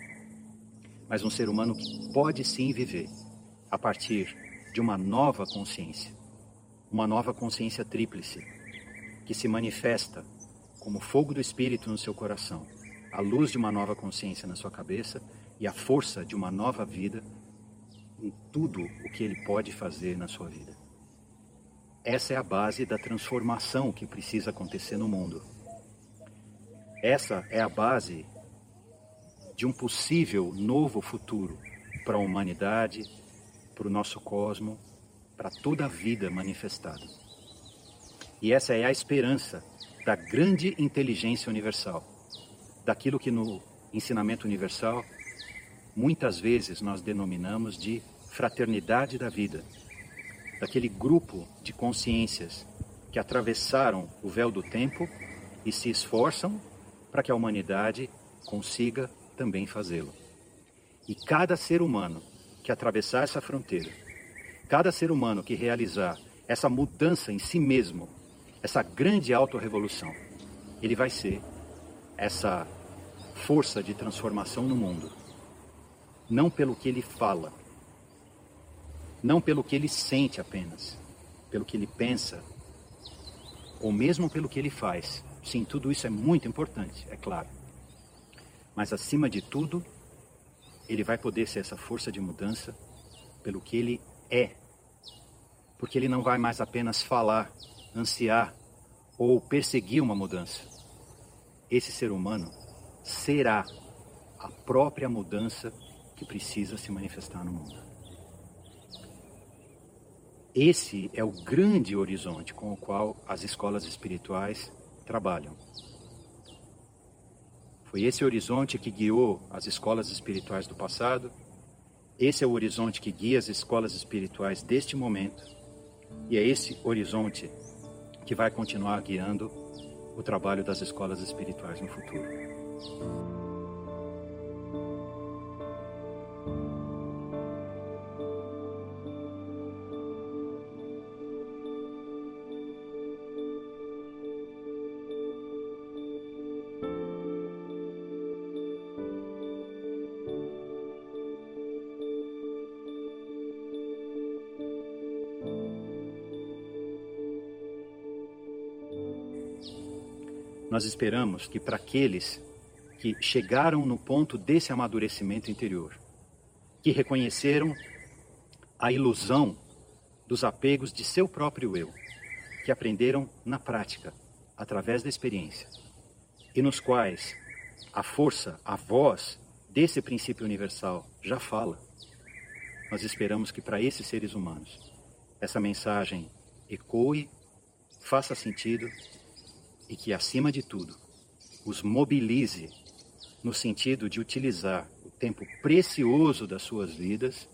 mas 1.09 1.25
um 1.25 1.31
ser 1.31 1.49
humano 1.49 1.75
que 1.75 2.13
pode 2.13 2.45
sim 2.45 2.73
viver 2.73 3.09
a 3.71 3.79
partir 3.79 4.37
de 4.75 4.81
uma 4.81 4.99
nova 4.99 5.45
consciência, 5.47 6.13
uma 6.93 7.07
nova 7.07 7.33
consciência 7.33 7.85
tríplice, 7.85 8.45
que 9.25 9.33
se 9.33 9.49
manifesta 9.49 10.23
como 10.79 11.01
fogo 11.01 11.33
do 11.33 11.41
espírito 11.41 11.89
no 11.91 11.97
seu 11.97 12.13
coração, 12.13 12.67
a 13.19 13.21
luz 13.21 13.51
de 13.51 13.59
uma 13.59 13.73
nova 13.73 13.97
consciência 13.97 14.47
na 14.47 14.55
sua 14.55 14.71
cabeça 14.71 15.21
e 15.59 15.67
a 15.67 15.73
força 15.73 16.25
de 16.25 16.37
uma 16.37 16.53
nova 16.53 16.85
vida 16.85 17.21
em 18.23 18.33
tudo 18.53 18.81
o 18.81 19.11
que 19.11 19.25
ele 19.25 19.45
pode 19.45 19.73
fazer 19.73 20.17
na 20.17 20.29
sua 20.29 20.49
vida. 20.49 20.79
Essa 22.05 22.35
é 22.35 22.37
a 22.37 22.45
base 22.45 22.87
da 22.87 22.97
transformação 22.97 23.91
que 23.91 24.07
precisa 24.07 24.51
acontecer 24.51 24.97
no 24.97 25.09
mundo. 25.09 25.43
Essa 27.03 27.45
é 27.51 27.61
a 27.61 27.69
base 27.69 28.25
de 29.57 29.67
um 29.67 29.73
possível 29.73 30.55
novo 30.55 31.01
futuro 31.01 31.59
para 32.05 32.15
a 32.15 32.21
humanidade, 32.21 33.03
para 33.75 33.89
o 33.89 33.91
nosso 33.91 34.21
cosmo, 34.21 34.79
para 35.37 35.51
toda 35.51 35.87
a 35.87 35.89
vida 35.89 36.31
manifestada. 36.31 37.05
E 38.41 38.53
essa 38.53 38.75
é 38.75 38.85
a 38.85 38.93
esperança 38.93 39.61
da 40.07 40.15
grande 40.15 40.77
inteligência 40.79 41.51
universal, 41.51 42.18
daquilo 42.89 43.19
que 43.19 43.31
no 43.31 43.63
ensinamento 43.93 44.47
universal 44.47 45.05
muitas 45.95 46.41
vezes 46.41 46.81
nós 46.81 47.03
denominamos 47.03 47.77
de 47.77 48.03
fraternidade 48.31 49.19
da 49.19 49.29
vida 49.29 49.63
daquele 50.59 50.89
grupo 50.89 51.47
de 51.63 51.71
consciências 51.71 52.67
que 53.13 53.19
atravessaram 53.19 54.09
o 54.23 54.31
véu 54.31 54.51
do 54.51 54.63
tempo 54.63 55.07
e 55.67 55.71
se 55.71 55.91
esforçam 55.91 56.59
para 57.13 57.23
que 57.23 57.31
a 57.31 57.35
humanidade 57.35 58.09
consiga 58.47 59.11
também 59.37 59.67
fazê-lo. 59.67 60.15
E 61.07 61.15
cada 61.15 61.59
ser 61.59 61.83
humano 61.83 62.23
que 62.65 62.73
atravessar 62.73 63.23
essa 63.23 63.43
fronteira, 63.43 63.91
cada 64.67 64.91
ser 64.91 65.11
humano 65.11 65.45
que 65.45 65.55
realizar 65.55 66.19
essa 66.49 66.71
mudança 66.71 67.31
em 67.31 67.39
si 67.39 67.61
mesmo, 67.61 68.09
essa 68.63 68.83
grande 68.83 69.35
autorrevolução, 69.35 70.11
ele 70.81 70.97
vai 70.97 71.11
ser 71.11 71.43
essa 72.17 72.67
força 73.39 73.83
de 73.83 73.95
transformação 73.95 74.65
no 74.65 74.77
mundo, 74.77 75.11
não 76.29 76.51
pelo 76.51 76.77
que 76.77 76.89
ele 76.89 77.01
fala, 77.01 77.53
não 79.23 79.41
pelo 79.41 79.65
que 79.65 79.75
ele 79.75 79.89
sente 79.89 80.41
apenas, 80.41 80.99
pelo 81.51 81.65
que 81.65 81.77
ele 81.77 81.87
pensa, 81.87 82.43
ou 83.81 83.93
mesmo 83.93 84.29
pelo 84.29 84.49
que 84.49 84.59
ele 84.59 84.71
faz. 84.71 85.25
Sim, 85.43 85.65
tudo 85.65 85.91
isso 85.91 86.07
é 86.07 86.11
muito 86.11 86.47
importante, 86.47 87.07
é 87.11 87.17
claro. 87.17 87.49
Mas 88.77 88.93
acima 88.93 89.31
de 89.31 89.41
tudo, 89.41 89.85
ele 90.89 91.03
vai 91.03 91.17
poder 91.17 91.49
ser 91.49 91.61
essa 91.61 91.77
força 91.77 92.13
de 92.13 92.21
mudança 92.21 92.77
pelo 93.43 93.61
que 93.61 93.77
ele 93.77 94.01
é. 94.31 94.57
Porque 95.79 95.97
ele 95.97 96.09
não 96.09 96.23
vai 96.23 96.39
mais 96.39 96.61
apenas 96.61 97.03
falar, 97.03 97.51
ansiar 97.95 98.55
ou 99.17 99.41
perseguir 99.41 100.03
uma 100.03 100.15
mudança. 100.15 100.63
Esse 101.71 101.93
ser 101.93 102.11
humano 102.11 102.68
será 103.09 103.65
a 104.39 104.49
própria 104.49 105.09
mudança 105.09 105.73
que 106.15 106.25
precisa 106.25 106.77
se 106.77 106.93
manifestar 106.93 107.45
no 107.45 107.53
mundo. 107.53 107.83
Esse 110.55 111.11
é 111.15 111.25
o 111.25 111.31
grande 111.31 111.97
horizonte 111.97 112.53
com 112.53 112.73
o 112.73 112.77
qual 112.77 113.17
as 113.27 113.43
escolas 113.43 113.85
espirituais 113.85 114.71
trabalham. 115.07 115.57
Foi 117.85 118.03
esse 118.03 118.25
horizonte 118.25 118.79
que 118.79 118.91
guiou 118.91 119.41
as 119.51 119.67
escolas 119.67 120.11
espirituais 120.11 120.67
do 120.67 120.75
passado, 120.75 121.33
esse 122.19 122.45
é 122.45 122.47
o 122.47 122.51
horizonte 122.51 123.01
que 123.01 123.13
guia 123.13 123.39
as 123.39 123.49
escolas 123.49 123.95
espirituais 123.95 124.63
deste 124.63 124.97
momento, 124.97 125.45
e 126.29 126.37
é 126.37 126.47
esse 126.47 126.79
horizonte 126.85 127.51
que 128.27 128.35
vai 128.35 128.51
continuar 128.51 129.01
guiando 129.01 129.51
o 130.17 130.23
trabalho 130.23 130.65
das 130.65 130.83
escolas 130.83 131.21
espirituais 131.21 131.81
no 131.81 131.89
futuro. 131.89 132.48
Nós 160.79 160.85
esperamos 160.85 161.49
que 161.49 161.59
para 161.59 161.75
aqueles 161.75 162.41
que 162.99 163.17
chegaram 163.21 163.87
no 163.87 163.97
ponto 163.97 164.37
desse 164.37 164.73
amadurecimento 164.73 165.51
interior, 165.51 165.99
que 166.83 166.91
reconheceram 166.91 167.75
a 168.79 168.91
ilusão 168.93 169.57
dos 170.27 170.45
apegos 170.45 170.93
de 170.93 171.05
seu 171.05 171.29
próprio 171.29 171.77
eu, 171.77 171.93
que 172.65 172.73
aprenderam 172.73 173.29
na 173.45 173.59
prática, 173.59 174.13
através 174.57 175.03
da 175.03 175.09
experiência, 175.09 175.69
e 176.55 176.61
nos 176.61 176.81
quais 176.81 177.37
a 177.93 178.03
força, 178.03 178.61
a 178.65 178.77
voz 178.77 179.39
desse 179.71 180.03
princípio 180.03 180.45
universal 180.45 181.09
já 181.23 181.39
fala. 181.39 181.81
Nós 182.91 183.03
esperamos 183.03 183.51
que 183.51 183.61
para 183.61 183.81
esses 183.81 184.07
seres 184.07 184.35
humanos 184.35 184.79
essa 185.41 185.61
mensagem 185.61 186.29
ecoe, 186.69 187.31
faça 188.01 188.35
sentido 188.35 188.89
e 189.89 189.97
que, 189.97 190.13
acima 190.13 190.51
de 190.51 190.63
tudo, 190.63 190.97
os 191.65 191.83
mobilize 191.83 192.69
no 193.43 193.53
sentido 193.53 194.09
de 194.09 194.21
utilizar 194.21 194.89
o 195.05 195.11
tempo 195.11 195.47
precioso 195.63 196.47
das 196.47 196.63
suas 196.63 196.95
vidas 196.95 197.49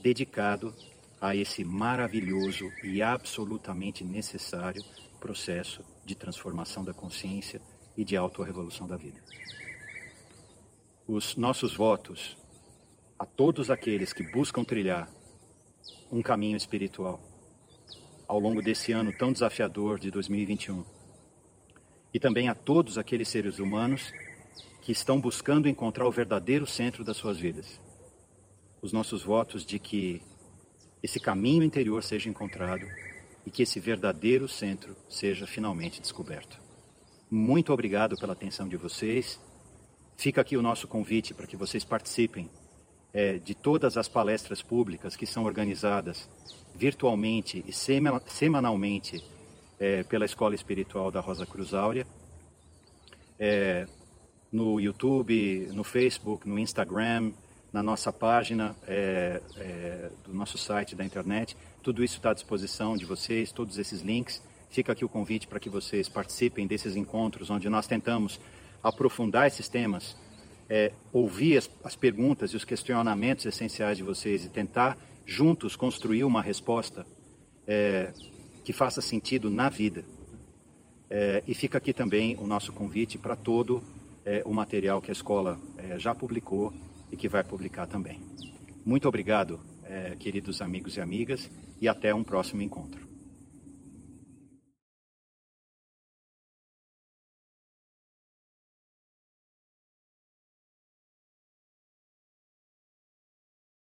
dedicado 0.00 0.74
a 1.20 1.34
esse 1.34 1.64
maravilhoso 1.64 2.70
e 2.82 3.00
absolutamente 3.00 4.04
necessário 4.04 4.82
processo 5.18 5.82
de 6.04 6.14
transformação 6.14 6.84
da 6.84 6.92
consciência 6.92 7.62
e 7.96 8.04
de 8.04 8.14
autorrevolução 8.14 8.86
da 8.86 8.96
vida. 8.96 9.22
Os 11.06 11.34
nossos 11.36 11.74
votos 11.74 12.36
a 13.18 13.24
todos 13.24 13.70
aqueles 13.70 14.12
que 14.12 14.22
buscam 14.22 14.64
trilhar 14.64 15.08
um 16.12 16.20
caminho 16.20 16.56
espiritual 16.56 17.20
ao 18.28 18.38
longo 18.38 18.60
desse 18.60 18.92
ano 18.92 19.16
tão 19.16 19.32
desafiador 19.32 19.98
de 19.98 20.10
2021 20.10 20.84
e 22.12 22.20
também 22.20 22.48
a 22.48 22.54
todos 22.54 22.98
aqueles 22.98 23.28
seres 23.28 23.58
humanos 23.58 24.12
que 24.84 24.92
estão 24.92 25.18
buscando 25.18 25.66
encontrar 25.66 26.06
o 26.06 26.10
verdadeiro 26.10 26.66
centro 26.66 27.02
das 27.02 27.16
suas 27.16 27.38
vidas. 27.38 27.80
Os 28.82 28.92
nossos 28.92 29.22
votos 29.22 29.64
de 29.64 29.78
que 29.78 30.20
esse 31.02 31.18
caminho 31.18 31.62
interior 31.62 32.02
seja 32.02 32.28
encontrado 32.28 32.84
e 33.46 33.50
que 33.50 33.62
esse 33.62 33.80
verdadeiro 33.80 34.46
centro 34.46 34.94
seja 35.08 35.46
finalmente 35.46 36.02
descoberto. 36.02 36.60
Muito 37.30 37.72
obrigado 37.72 38.14
pela 38.18 38.34
atenção 38.34 38.68
de 38.68 38.76
vocês. 38.76 39.40
Fica 40.18 40.42
aqui 40.42 40.54
o 40.54 40.62
nosso 40.62 40.86
convite 40.86 41.32
para 41.32 41.46
que 41.46 41.56
vocês 41.56 41.82
participem 41.82 42.50
é, 43.10 43.38
de 43.38 43.54
todas 43.54 43.96
as 43.96 44.06
palestras 44.06 44.60
públicas 44.60 45.16
que 45.16 45.24
são 45.26 45.44
organizadas 45.44 46.28
virtualmente 46.74 47.64
e 47.66 47.72
semanalmente 47.72 49.24
é, 49.80 50.02
pela 50.02 50.26
Escola 50.26 50.54
Espiritual 50.54 51.10
da 51.10 51.20
Rosa 51.20 51.46
Cruz 51.46 51.72
Áurea, 51.72 52.06
é, 53.38 53.86
no 54.54 54.78
YouTube, 54.78 55.68
no 55.72 55.82
Facebook, 55.82 56.48
no 56.48 56.56
Instagram, 56.60 57.32
na 57.72 57.82
nossa 57.82 58.12
página 58.12 58.76
é, 58.86 59.42
é 59.56 60.10
do 60.24 60.32
nosso 60.32 60.56
site 60.56 60.94
da 60.94 61.04
internet. 61.04 61.56
Tudo 61.82 62.04
isso 62.04 62.18
está 62.18 62.30
à 62.30 62.34
disposição 62.34 62.96
de 62.96 63.04
vocês, 63.04 63.50
todos 63.50 63.78
esses 63.78 64.00
links. 64.00 64.40
Fica 64.70 64.92
aqui 64.92 65.04
o 65.04 65.08
convite 65.08 65.48
para 65.48 65.58
que 65.58 65.68
vocês 65.68 66.08
participem 66.08 66.68
desses 66.68 66.94
encontros 66.94 67.50
onde 67.50 67.68
nós 67.68 67.88
tentamos 67.88 68.40
aprofundar 68.80 69.48
esses 69.48 69.66
temas, 69.66 70.16
é, 70.70 70.92
ouvir 71.12 71.58
as, 71.58 71.68
as 71.82 71.96
perguntas 71.96 72.52
e 72.52 72.56
os 72.56 72.64
questionamentos 72.64 73.44
essenciais 73.46 73.96
de 73.96 74.04
vocês 74.04 74.44
e 74.44 74.48
tentar 74.48 74.96
juntos 75.26 75.74
construir 75.74 76.22
uma 76.22 76.40
resposta 76.40 77.04
é, 77.66 78.12
que 78.64 78.72
faça 78.72 79.00
sentido 79.00 79.50
na 79.50 79.68
vida. 79.68 80.04
É, 81.10 81.42
e 81.44 81.54
fica 81.54 81.78
aqui 81.78 81.92
também 81.92 82.36
o 82.36 82.46
nosso 82.46 82.72
convite 82.72 83.18
para 83.18 83.34
todo 83.34 83.82
é, 84.24 84.42
o 84.44 84.52
material 84.52 85.00
que 85.00 85.10
a 85.10 85.12
escola 85.12 85.58
é, 85.76 85.98
já 85.98 86.14
publicou 86.14 86.72
e 87.10 87.16
que 87.16 87.28
vai 87.28 87.44
publicar 87.44 87.86
também. 87.86 88.20
Muito 88.84 89.08
obrigado, 89.08 89.60
é, 89.84 90.16
queridos 90.16 90.60
amigos 90.60 90.96
e 90.96 91.00
amigas, 91.00 91.50
e 91.80 91.88
até 91.88 92.14
um 92.14 92.24
próximo 92.24 92.62
encontro. 92.62 93.13